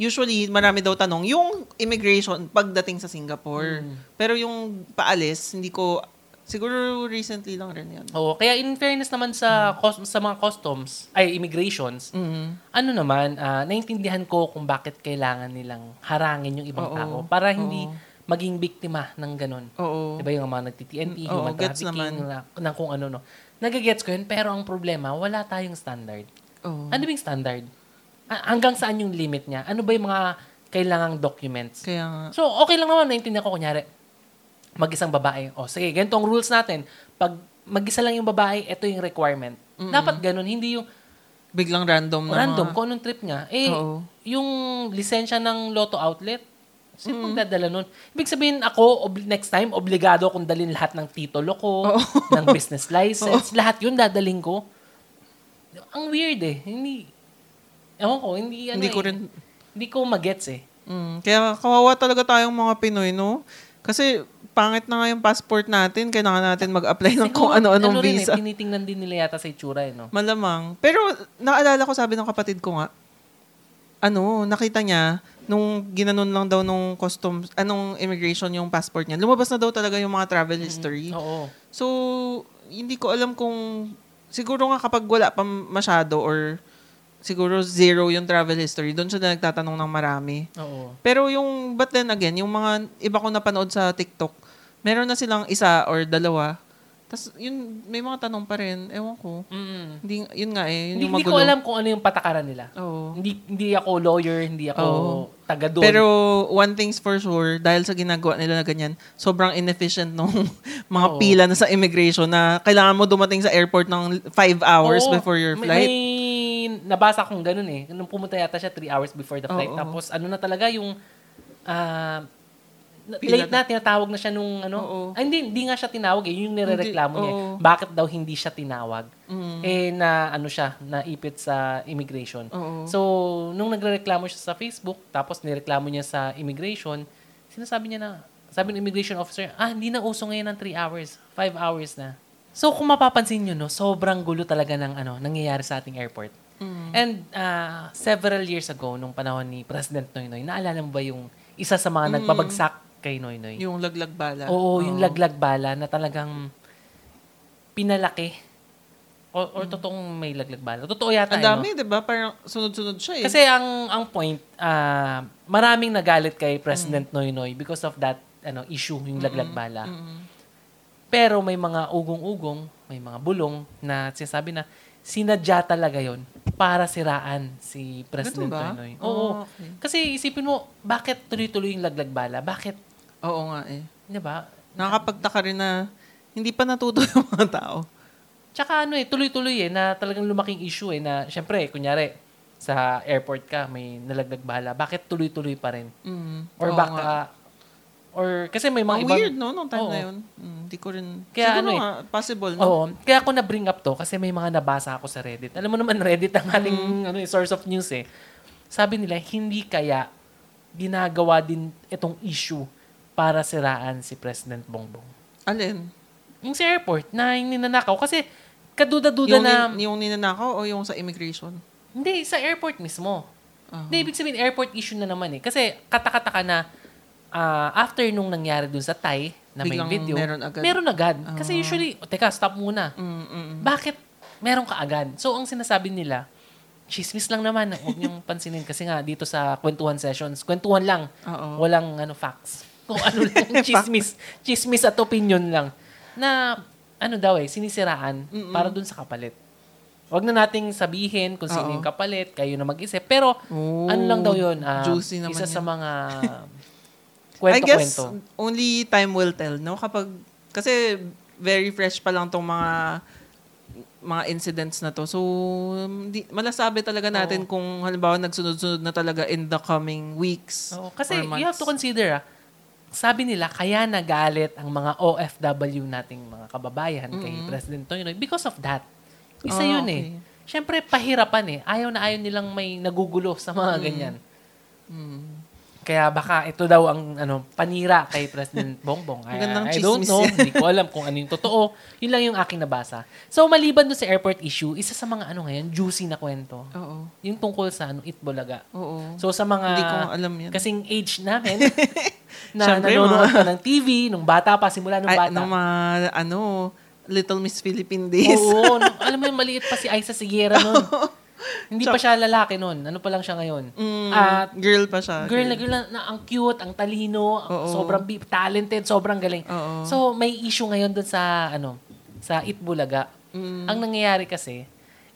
usually, 0.00 0.48
marami 0.48 0.80
daw 0.80 0.96
tanong, 0.96 1.28
yung 1.28 1.68
immigration 1.76 2.48
pagdating 2.48 2.96
sa 2.96 3.10
Singapore. 3.10 3.84
Mm. 3.84 3.94
Pero 4.16 4.32
yung 4.32 4.88
paalis, 4.96 5.52
hindi 5.52 5.68
ko, 5.68 6.00
siguro 6.48 7.04
recently 7.04 7.60
lang 7.60 7.76
rin 7.76 7.92
yun. 7.92 8.06
Oo, 8.16 8.38
kaya 8.40 8.56
in 8.56 8.72
fairness 8.78 9.12
naman 9.12 9.36
sa 9.36 9.76
cus- 9.76 10.08
sa 10.08 10.16
mga 10.16 10.40
customs, 10.40 11.12
ay 11.12 11.36
immigrations, 11.36 12.14
Mm. 12.16 12.56
ano 12.72 12.90
naman, 12.96 13.36
ah, 13.36 13.68
naintindihan 13.68 14.24
ko 14.24 14.48
kung 14.48 14.64
bakit 14.64 14.96
kailangan 15.04 15.52
nilang 15.52 15.92
harangin 16.00 16.64
yung 16.64 16.68
ibang 16.70 16.88
Oo. 16.88 16.96
tao 16.96 17.16
para 17.28 17.52
hindi 17.52 17.84
Oo. 17.84 18.06
maging 18.24 18.56
biktima 18.56 19.12
ng 19.18 19.32
ganun. 19.36 19.66
Oo. 19.76 20.16
Diba 20.16 20.32
yung 20.32 20.48
mga 20.48 20.72
nagti-TNT, 20.72 21.26
human 21.26 21.52
gets 21.52 21.84
trafficking, 21.84 22.24
na, 22.24 22.44
ng 22.56 22.74
kung 22.76 22.92
ano, 22.94 23.08
no. 23.08 23.20
Nagagets 23.58 24.06
ko 24.06 24.14
yun, 24.14 24.22
pero 24.24 24.54
ang 24.54 24.62
problema, 24.62 25.10
wala 25.10 25.42
tayong 25.42 25.74
standard. 25.74 26.22
Oo. 26.64 26.88
Ano 26.88 27.02
yung 27.02 27.20
standard? 27.20 27.64
Hanggang 28.28 28.74
saan 28.74 29.00
yung 29.00 29.12
limit 29.12 29.46
niya? 29.46 29.64
Ano 29.64 29.80
ba 29.80 29.90
yung 29.92 30.06
mga 30.06 30.20
kailangang 30.68 31.16
documents? 31.16 31.80
Kaya 31.80 32.04
nga, 32.04 32.22
So, 32.30 32.44
okay 32.60 32.76
lang 32.76 32.86
naman, 32.86 33.08
naintindihan 33.08 33.40
ko, 33.40 33.52
kunyari, 33.52 33.88
mag-isang 34.76 35.08
babae. 35.08 35.50
O, 35.56 35.64
sige, 35.66 35.88
ganito 35.90 36.14
ang 36.14 36.26
rules 36.28 36.48
natin. 36.48 36.84
Pag 37.16 37.34
mag-isa 37.64 38.00
lang 38.00 38.14
yung 38.14 38.28
babae, 38.28 38.64
ito 38.64 38.84
yung 38.84 39.00
requirement. 39.00 39.56
Dapat 39.76 40.20
ganun, 40.20 40.44
hindi 40.44 40.76
yung 40.76 40.86
biglang 41.48 41.88
random 41.88 42.28
na 42.28 42.44
random 42.44 42.66
mga- 42.68 42.74
kung 42.76 42.84
anong 42.84 43.02
trip 43.02 43.20
niya. 43.24 43.48
Eh, 43.48 43.72
Oo. 43.72 44.04
yung 44.22 44.48
lisensya 44.92 45.40
ng 45.40 45.72
Lotto 45.72 45.96
Outlet, 45.96 46.44
sino 46.94 47.30
magdadala 47.30 47.70
nun? 47.70 47.86
Ibig 48.12 48.28
sabihin, 48.28 48.56
ako, 48.60 49.06
ob- 49.06 49.24
next 49.24 49.48
time, 49.48 49.72
obligado 49.72 50.28
akong 50.28 50.44
dalhin 50.44 50.68
lahat 50.68 50.92
ng 50.92 51.08
titulo 51.08 51.56
ko, 51.56 51.96
ng 52.28 52.44
business 52.50 52.90
license, 52.90 53.54
lahat 53.58 53.80
yun 53.80 53.96
dadalhin 53.96 54.42
ko. 54.42 54.68
Ang 55.94 56.04
weird 56.12 56.40
eh. 56.42 56.56
Hindi, 56.64 57.06
ewan 57.98 58.18
ko, 58.18 58.28
hindi, 58.34 58.70
ano 58.70 58.78
Hindi 58.78 58.90
ko 58.90 59.00
eh, 59.02 59.06
rin, 59.10 59.16
Hindi 59.74 59.86
ko 59.90 59.98
magets 60.04 60.46
eh. 60.50 60.60
Mm, 60.88 61.20
kaya 61.20 61.52
kawawa 61.60 61.92
talaga 61.94 62.24
tayong 62.24 62.54
mga 62.54 62.74
Pinoy, 62.80 63.12
no? 63.12 63.44
Kasi 63.84 64.24
pangit 64.56 64.90
na 64.90 64.98
nga 64.98 65.06
yung 65.12 65.22
passport 65.22 65.70
natin, 65.70 66.10
kailangan 66.10 66.42
natin 66.42 66.74
mag-apply 66.74 67.14
ng 67.14 67.30
kung 67.30 67.54
ano-anong 67.54 67.94
ano 67.94 68.02
rin 68.02 68.18
visa. 68.18 68.34
Eh, 68.34 68.42
tinitingnan 68.42 68.82
din 68.82 68.98
nila 68.98 69.28
yata 69.28 69.38
sa 69.38 69.46
itsura 69.46 69.86
eh, 69.86 69.94
no? 69.94 70.10
Malamang. 70.10 70.74
Pero 70.82 70.98
naalala 71.38 71.86
ko, 71.86 71.94
sabi 71.94 72.18
ng 72.18 72.26
kapatid 72.26 72.58
ko 72.58 72.74
nga, 72.74 72.90
ano, 74.02 74.46
nakita 74.46 74.82
niya, 74.82 75.22
nung 75.46 75.86
ginanon 75.94 76.30
lang 76.30 76.46
daw 76.46 76.66
nung 76.66 76.98
customs, 76.98 77.50
anong 77.54 77.98
immigration 78.02 78.50
yung 78.50 78.70
passport 78.70 79.06
niya, 79.06 79.18
lumabas 79.18 79.50
na 79.50 79.58
daw 79.58 79.70
talaga 79.70 79.98
yung 79.98 80.12
mga 80.12 80.26
travel 80.26 80.60
history. 80.60 81.10
Oo. 81.14 81.46
So, 81.70 81.84
hindi 82.68 82.98
ko 82.98 83.14
alam 83.14 83.32
kung, 83.38 83.90
siguro 84.28 84.68
nga 84.72 84.78
kapag 84.80 85.04
wala 85.04 85.32
pa 85.32 85.42
masyado 85.44 86.20
or 86.20 86.60
siguro 87.18 87.60
zero 87.66 88.08
yung 88.14 88.24
travel 88.24 88.56
history, 88.56 88.94
doon 88.94 89.10
siya 89.10 89.18
na 89.18 89.34
nagtatanong 89.34 89.74
ng 89.74 89.90
marami. 89.90 90.46
Oo. 90.54 90.94
Pero 91.02 91.26
yung, 91.26 91.74
but 91.74 91.90
then 91.90 92.08
again, 92.14 92.38
yung 92.38 92.50
mga 92.50 92.86
iba 93.02 93.18
ko 93.18 93.26
napanood 93.28 93.70
sa 93.74 93.90
TikTok, 93.90 94.30
meron 94.86 95.08
na 95.10 95.18
silang 95.18 95.44
isa 95.50 95.82
or 95.90 96.06
dalawa. 96.06 96.56
Tapos, 97.08 97.32
yun, 97.40 97.80
may 97.88 98.04
mga 98.04 98.28
tanong 98.28 98.44
pa 98.44 98.60
rin. 98.60 98.92
Ewan 98.92 99.16
ko. 99.16 99.40
Mm. 99.48 100.04
Hindi, 100.04 100.14
yun 100.36 100.50
nga 100.52 100.68
eh, 100.68 100.92
Hindi, 100.92 101.08
yun 101.08 101.16
hindi 101.16 101.24
magulo. 101.24 101.32
ko 101.32 101.40
alam 101.40 101.58
kung 101.64 101.76
ano 101.80 101.88
yung 101.88 102.04
patakaran 102.04 102.44
nila. 102.44 102.68
Oo. 102.76 103.16
Hindi 103.16 103.30
hindi 103.48 103.72
ako 103.72 103.90
lawyer, 103.96 104.44
hindi 104.44 104.68
ako 104.68 104.84
Oo. 104.84 105.32
taga 105.48 105.72
doon. 105.72 105.80
Pero 105.80 106.04
one 106.52 106.76
thing's 106.76 107.00
for 107.00 107.16
sure, 107.16 107.56
dahil 107.56 107.88
sa 107.88 107.96
ginagawa 107.96 108.36
nila 108.36 108.60
na 108.60 108.64
ganyan, 108.64 108.92
sobrang 109.16 109.56
inefficient 109.56 110.12
nung 110.12 110.28
mga 110.92 111.08
Oo. 111.08 111.16
pila 111.16 111.48
na 111.48 111.56
sa 111.56 111.64
immigration 111.66 112.28
na 112.28 112.60
kailangan 112.60 112.92
mo 112.92 113.08
dumating 113.08 113.40
sa 113.40 113.48
airport 113.48 113.88
ng 113.88 114.28
five 114.28 114.60
hours 114.60 115.08
Oo. 115.08 115.16
before 115.16 115.40
your 115.40 115.56
May- 115.56 115.64
flight. 115.64 115.88
May, 115.88 116.06
nabasa 116.84 117.24
kong 117.24 117.40
ganun 117.40 117.68
eh. 117.72 117.88
Nung 117.88 118.04
pumunta 118.04 118.36
yata 118.36 118.60
siya 118.60 118.68
3 118.68 118.84
hours 118.92 119.16
before 119.16 119.40
the 119.40 119.48
flight. 119.48 119.72
Oo. 119.72 119.80
Tapos 119.80 120.12
ano 120.12 120.28
na 120.28 120.36
talaga 120.36 120.68
yung 120.68 120.92
ah, 121.64 122.28
late 123.08 123.48
na, 123.48 123.64
tinatawag 123.64 124.08
na 124.12 124.18
siya 124.20 124.28
nung 124.28 124.60
ano. 124.60 124.78
Oo. 124.78 125.00
Ay, 125.16 125.24
hindi, 125.24 125.48
hindi 125.48 125.62
nga 125.64 125.76
siya 125.80 125.88
tinawag 125.88 126.28
eh. 126.28 126.44
Yung 126.44 126.52
nirereklamo 126.52 127.14
niya. 127.16 127.32
eh. 127.32 127.36
oo. 127.36 127.56
Bakit 127.56 127.90
daw 127.96 128.04
hindi 128.04 128.36
siya 128.36 128.52
tinawag? 128.52 129.08
Mm. 129.24 129.60
Eh, 129.64 129.90
na 129.96 130.28
ano 130.28 130.46
siya, 130.52 130.76
naipit 130.84 131.40
sa 131.40 131.80
immigration. 131.88 132.52
Oo. 132.52 132.84
So, 132.84 132.98
nung 133.56 133.72
nagrereklamo 133.72 134.28
siya 134.28 134.52
sa 134.52 134.52
Facebook, 134.52 135.00
tapos 135.08 135.40
nireklamo 135.40 135.88
niya 135.88 136.04
sa 136.04 136.20
immigration, 136.36 137.08
sinasabi 137.48 137.96
niya 137.96 138.00
na, 138.00 138.10
sabi 138.52 138.76
ng 138.76 138.80
immigration 138.84 139.16
officer, 139.16 139.48
ah, 139.56 139.72
hindi 139.72 139.88
na 139.88 140.04
uso 140.04 140.28
ngayon 140.28 140.52
ng 140.52 140.58
3 140.60 140.76
hours, 140.76 141.16
5 141.32 141.56
hours 141.56 141.96
na. 141.96 142.12
So, 142.52 142.74
kung 142.76 142.92
mapapansin 142.92 143.40
nyo, 143.40 143.54
no, 143.56 143.72
sobrang 143.72 144.20
gulo 144.20 144.44
talaga 144.44 144.76
ng 144.76 144.98
ano, 144.98 145.16
nangyayari 145.16 145.64
sa 145.64 145.80
ating 145.80 145.96
airport. 145.96 146.32
Mm. 146.58 146.90
And 146.90 147.12
ah, 147.32 147.88
several 147.94 148.42
years 148.42 148.66
ago, 148.68 148.98
nung 148.98 149.14
panahon 149.14 149.46
ni 149.46 149.62
President 149.62 150.10
Noynoy, 150.10 150.42
naalala 150.42 150.82
mo 150.82 150.90
ba 150.90 150.98
yung 150.98 151.30
isa 151.54 151.78
sa 151.78 151.90
mga 151.90 152.18
nagpabagsak 152.18 152.87
kay 152.98 153.22
Noynoy? 153.22 153.58
Yung 153.62 153.78
laglag 153.78 154.12
bala. 154.12 154.50
Oo, 154.50 154.82
yung 154.82 154.98
laglag 154.98 155.34
bala 155.38 155.74
na 155.78 155.86
talagang 155.86 156.50
pinalaki. 157.74 158.34
O, 159.30 159.44
or 159.60 159.64
totoong 159.68 160.16
may 160.18 160.32
laglag 160.34 160.62
bala. 160.62 160.88
Totoo 160.88 161.12
yata. 161.12 161.36
Ang 161.36 161.42
eh, 161.42 161.44
no? 161.44 161.48
dami, 161.54 161.66
di 161.76 161.86
ba? 161.86 162.00
Parang 162.02 162.34
sunod-sunod 162.42 162.96
siya 162.98 163.14
eh. 163.22 163.24
Kasi 163.28 163.40
ang 163.44 163.92
ang 163.92 164.04
point, 164.08 164.40
ah, 164.58 165.22
maraming 165.46 165.92
nagalit 165.92 166.34
kay 166.34 166.58
President 166.58 167.06
Mm. 167.10 167.14
Noynoy 167.14 167.50
because 167.54 167.84
of 167.84 167.94
that 168.00 168.18
ano 168.42 168.64
issue, 168.72 168.98
yung 169.04 169.20
laglag 169.20 169.52
bala. 169.52 169.84
Mm. 169.86 170.18
Pero 171.08 171.40
may 171.40 171.56
mga 171.56 171.92
ugong-ugong, 171.92 172.68
may 172.88 173.00
mga 173.00 173.18
bulong 173.20 173.64
na 173.80 174.12
sinasabi 174.12 174.52
na 174.52 174.64
sinadya 175.08 175.64
talaga 175.64 175.96
yon 176.04 176.20
para 176.52 176.84
siraan 176.84 177.48
si 177.62 178.04
President 178.12 178.50
Ganun 178.50 178.52
ba? 178.52 178.76
Noynoy. 178.76 178.92
Oh, 179.00 179.08
Oo. 179.08 179.32
okay. 179.44 179.68
Kasi 179.80 179.98
isipin 180.20 180.44
mo, 180.44 180.68
bakit 180.84 181.24
tuloy-tuloy 181.32 181.72
yung 181.76 181.84
laglag 181.84 182.12
bala? 182.12 182.44
Bakit, 182.44 182.76
Oo 183.22 183.50
nga 183.50 183.60
eh. 183.66 183.82
'di 184.06 184.20
ba? 184.20 184.46
Nakakapagtaka 184.74 185.38
rin 185.42 185.58
na 185.58 185.90
hindi 186.32 186.54
pa 186.54 186.62
natuto 186.62 187.02
yung 187.14 187.26
mga 187.28 187.46
tao. 187.50 187.76
Tsaka 188.54 188.86
ano 188.86 188.94
eh, 188.94 189.06
tuloy-tuloy 189.06 189.66
eh, 189.66 189.70
na 189.70 189.94
talagang 189.94 190.26
lumaking 190.26 190.62
issue 190.62 190.90
eh, 190.90 190.98
na 190.98 191.26
syempre, 191.26 191.70
kunyari, 191.70 192.10
sa 192.58 192.98
airport 193.06 193.46
ka, 193.46 193.70
may 193.70 194.02
nalaglag 194.02 194.42
bala. 194.42 194.74
Bakit 194.74 195.06
tuloy-tuloy 195.06 195.54
pa 195.54 195.78
rin? 195.78 195.86
Mm. 196.02 196.46
Or 196.58 196.68
Oo 196.70 196.74
baka, 196.74 196.90
nga. 196.98 197.22
or 198.10 198.50
kasi 198.50 198.66
may 198.66 198.82
mga 198.82 198.98
Ang 198.98 199.04
ibang, 199.06 199.18
weird, 199.18 199.36
no? 199.38 199.54
Nung 199.54 199.70
time 199.70 199.86
Oo. 199.86 199.92
na 199.94 200.00
yun. 200.10 200.16
Mm, 200.34 200.58
Hindi 200.66 200.76
ko 200.76 200.88
rin... 200.90 201.06
Kaya 201.30 201.54
siguro 201.54 201.60
ano 201.60 201.70
eh. 201.70 201.78
nga, 201.78 201.90
possible, 202.10 202.52
no? 202.58 202.62
Oo. 202.66 202.82
Kaya 203.06 203.18
ako 203.22 203.30
na-bring 203.30 203.66
up 203.70 203.78
to 203.78 203.94
kasi 203.94 204.18
may 204.18 204.34
mga 204.34 204.50
nabasa 204.50 204.98
ako 204.98 205.06
sa 205.06 205.22
Reddit. 205.22 205.54
Alam 205.54 205.70
mo 205.70 205.78
naman, 205.78 205.94
Reddit 206.06 206.34
ang 206.34 206.50
ating 206.50 206.74
Mm. 206.74 207.02
ano, 207.14 207.18
eh, 207.22 207.28
source 207.30 207.54
of 207.54 207.62
news 207.62 207.86
eh. 207.94 208.02
Sabi 208.66 208.98
nila, 208.98 209.22
hindi 209.22 209.62
kaya 209.62 210.10
ginagawa 210.74 211.38
din 211.38 211.70
itong 211.86 212.18
issue 212.20 212.66
para 213.18 213.42
siraan 213.42 213.98
si 213.98 214.14
President 214.14 214.62
Bongbong. 214.70 215.02
Alin? 215.42 215.90
Yung 216.38 216.54
sa 216.54 216.70
airport 216.70 217.10
na 217.10 217.34
yung 217.34 217.50
ninanakaw. 217.50 217.98
Kasi 217.98 218.22
kaduda-duda 218.78 219.42
Yung, 219.42 219.42
na... 219.42 219.66
nin- 219.66 219.90
yung 219.90 219.98
ninanakaw 219.98 220.54
o 220.54 220.62
yung 220.62 220.86
sa 220.86 220.94
immigration? 220.94 221.50
Hindi, 221.90 222.22
sa 222.22 222.38
airport 222.38 222.78
mismo. 222.78 223.26
Ah. 223.74 223.90
Hindi, 223.90 224.06
ibig 224.06 224.14
sabihin, 224.14 224.38
airport 224.38 224.70
issue 224.70 224.94
na 224.94 225.10
naman 225.10 225.34
eh. 225.34 225.42
Kasi 225.42 225.74
katakata 225.90 226.30
ka 226.30 226.46
na 226.46 226.70
ah, 227.34 227.74
after 227.74 228.06
nung 228.14 228.30
nangyari 228.30 228.70
dun 228.70 228.86
sa 228.86 228.94
Thai 228.94 229.34
na 229.50 229.66
may 229.66 229.74
Biglang 229.74 229.90
video, 229.90 230.14
meron 230.14 230.38
agad. 230.38 230.62
meron 230.62 230.86
agad. 230.86 231.16
Kasi 231.34 231.58
usually, 231.58 231.98
o, 231.98 232.06
teka, 232.06 232.30
stop 232.30 232.54
muna. 232.54 232.94
Mm, 232.94 233.02
mm, 233.02 233.26
mm. 233.26 233.56
Bakit 233.66 233.96
meron 234.38 234.62
ka 234.62 234.78
agad? 234.78 235.10
So, 235.18 235.34
ang 235.34 235.42
sinasabi 235.42 235.90
nila, 235.90 236.30
chismis 236.86 237.26
lang 237.26 237.42
naman. 237.42 237.74
Huwag 237.74 237.98
niyong 237.98 238.22
pansinin. 238.22 238.62
Kasi 238.62 238.86
nga, 238.86 239.02
dito 239.02 239.26
sa 239.26 239.58
kwentuhan 239.58 239.98
sessions, 239.98 240.46
kwentuhan 240.46 240.86
lang. 240.86 241.02
Oo. 241.26 241.66
Walang 241.66 241.98
ano, 241.98 242.14
facts. 242.14 242.67
Kung 242.88 242.96
ano 242.98 243.20
lang, 243.22 243.60
chismis. 243.66 244.16
chismis 244.40 244.82
at 244.82 244.96
opinion 244.96 245.44
lang. 245.44 245.68
Na, 246.14 246.56
ano 246.96 247.14
daw 247.14 247.36
eh, 247.36 247.44
sinisiraan 247.44 248.24
para 248.50 248.72
dun 248.72 248.82
sa 248.82 248.96
kapalit. 248.96 249.36
Huwag 250.08 250.24
na 250.24 250.32
nating 250.34 250.72
sabihin 250.72 251.36
kung 251.36 251.46
sino 251.46 251.68
yung 251.70 251.84
kapalit, 251.84 252.32
kayo 252.32 252.56
na 252.56 252.64
mag-isip. 252.64 253.04
Pero, 253.04 253.36
Oh, 253.46 253.84
ano 253.86 254.02
lang 254.02 254.24
daw 254.24 254.32
yun, 254.32 254.64
ah, 254.64 254.80
juicy 254.82 255.20
naman 255.20 255.36
isa 255.36 255.44
yan. 255.44 255.52
sa 255.52 255.60
mga 255.60 255.90
I 257.38 257.60
guess 257.60 258.00
Kwento-kwento. 258.00 258.34
only 258.34 258.82
time 258.84 259.12
will 259.12 259.30
tell, 259.30 259.54
no? 259.54 259.76
Kapag, 259.76 260.10
kasi 260.50 260.98
very 261.38 261.70
fresh 261.70 262.00
pa 262.00 262.10
lang 262.10 262.26
tong 262.26 262.42
mga 262.42 262.98
mga 264.00 264.22
incidents 264.26 264.80
na 264.80 264.88
to. 264.88 265.04
So, 265.04 265.18
di, 266.08 266.24
malasabi 266.28 266.80
talaga 266.80 267.10
natin 267.12 267.44
kung 267.44 267.82
halimbawa 267.82 268.16
nagsunod-sunod 268.16 268.80
na 268.80 268.90
talaga 268.90 269.26
in 269.26 269.44
the 269.44 269.58
coming 269.58 270.14
weeks. 270.14 270.72
Oo, 270.72 270.90
kasi 270.90 271.14
or 271.14 271.26
months. 271.26 271.38
you 271.38 271.46
have 271.46 271.58
to 271.58 271.66
consider, 271.66 272.18
ah, 272.18 272.22
sabi 272.90 273.22
nila, 273.22 273.46
kaya 273.46 273.84
nagalit 273.84 274.52
ang 274.54 274.68
mga 274.68 274.96
OFW 274.96 275.84
nating 275.84 276.22
mga 276.24 276.46
kababayan 276.48 277.10
kay 277.14 277.44
President 277.44 277.84
Toynoy 277.84 278.12
because 278.12 278.44
of 278.44 278.56
that. 278.58 278.80
Isa 279.40 279.60
Ah, 279.60 279.70
yun 279.70 279.84
okay. 279.84 280.02
eh. 280.16 280.20
Siyempre, 280.42 280.80
pahirapan 280.80 281.46
eh. 281.46 281.60
Ayaw 281.62 281.92
na 281.92 282.00
ayaw 282.02 282.18
nilang 282.18 282.48
may 282.50 282.76
nagugulo 282.76 283.36
sa 283.36 283.52
mga 283.52 283.74
Mm. 283.74 283.82
ganyan. 283.82 284.14
Kaya 285.88 286.12
baka 286.12 286.44
ito 286.44 286.68
daw 286.68 286.84
ang 286.84 287.16
ano 287.16 287.48
panira 287.50 288.04
kay 288.04 288.28
President 288.28 288.76
Bongbong. 288.84 289.24
I, 289.24 289.40
I 289.72 289.80
don't 289.80 290.04
know. 290.04 290.20
Hindi 290.20 290.52
ko 290.52 290.68
alam 290.68 290.84
kung 290.86 291.02
ano 291.02 291.16
yung 291.16 291.26
totoo. 291.26 291.72
Yun 291.96 292.10
lang 292.12 292.22
yung 292.22 292.36
aking 292.36 292.60
nabasa. 292.60 293.08
So, 293.26 293.48
maliban 293.48 293.88
doon 293.88 293.96
sa 293.96 294.04
airport 294.04 294.38
issue, 294.40 294.76
isa 294.76 294.92
sa 294.92 295.04
mga 295.04 295.32
ano 295.32 295.48
ngayon, 295.48 295.72
juicy 295.72 296.04
na 296.04 296.14
kwento. 296.14 296.68
Oo. 296.68 297.08
Yung 297.22 297.40
tungkol 297.40 297.72
sa 297.72 297.88
ano, 297.88 298.04
Itbulaga. 298.04 298.68
Oo. 298.70 299.16
So 299.16 299.32
sa 299.32 299.42
mga 299.42 299.64
Hindi 299.66 299.82
ko 299.82 299.96
alam 300.12 300.32
yan. 300.38 300.50
kasing 300.52 300.84
age 300.84 301.12
namin 301.20 301.56
na 302.56 302.64
Siyempre, 302.68 302.92
nanonood 302.92 303.32
mga- 303.32 303.48
ng 303.48 303.58
TV 303.58 303.88
nung 304.08 304.22
bata 304.22 304.52
pa 304.54 304.68
simula 304.68 305.00
nung 305.00 305.08
Ay, 305.08 305.16
bata. 305.18 305.32
ng 305.32 305.46
mga, 305.48 305.72
ano, 306.12 306.38
Little 307.08 307.40
Miss 307.40 307.58
Philippine 307.58 308.06
Days. 308.06 308.36
Oo, 308.36 308.76
nung- 308.76 309.00
alam 309.08 309.16
mo 309.16 309.24
yung 309.24 309.38
maliit 309.38 309.64
pa 309.64 309.74
si 309.74 309.88
Aiza 309.88 310.12
Siguera 310.12 310.60
noon. 310.60 310.84
Hindi 311.70 311.84
pa 311.86 311.98
siya 311.98 312.18
lalaki 312.18 312.58
noon. 312.58 312.82
Ano 312.82 312.98
pa 312.98 313.08
lang 313.08 313.22
siya 313.22 313.38
ngayon? 313.38 313.70
Mm, 313.76 314.10
At 314.10 314.50
girl 314.58 314.84
pa 314.90 314.98
siya. 314.98 315.26
girl 315.30 315.46
na 315.46 315.54
girl 315.54 315.72
na, 315.72 315.80
na 315.88 316.00
ang 316.10 316.18
cute, 316.26 316.60
ang 316.62 316.72
talino, 316.74 317.42
Oo. 317.46 317.68
sobrang 317.70 318.02
bi- 318.02 318.22
talented, 318.22 318.84
sobrang 318.84 319.22
galing. 319.22 319.46
Oo. 319.46 319.86
So 319.86 320.12
may 320.14 320.34
issue 320.34 320.66
ngayon 320.66 320.90
doon 320.90 321.06
sa 321.06 321.52
ano, 321.54 321.78
sa 322.18 322.42
Itbulaga. 322.42 323.06
Mm. 323.30 323.64
Ang 323.70 323.78
nangyayari 323.78 324.24
kasi 324.26 324.66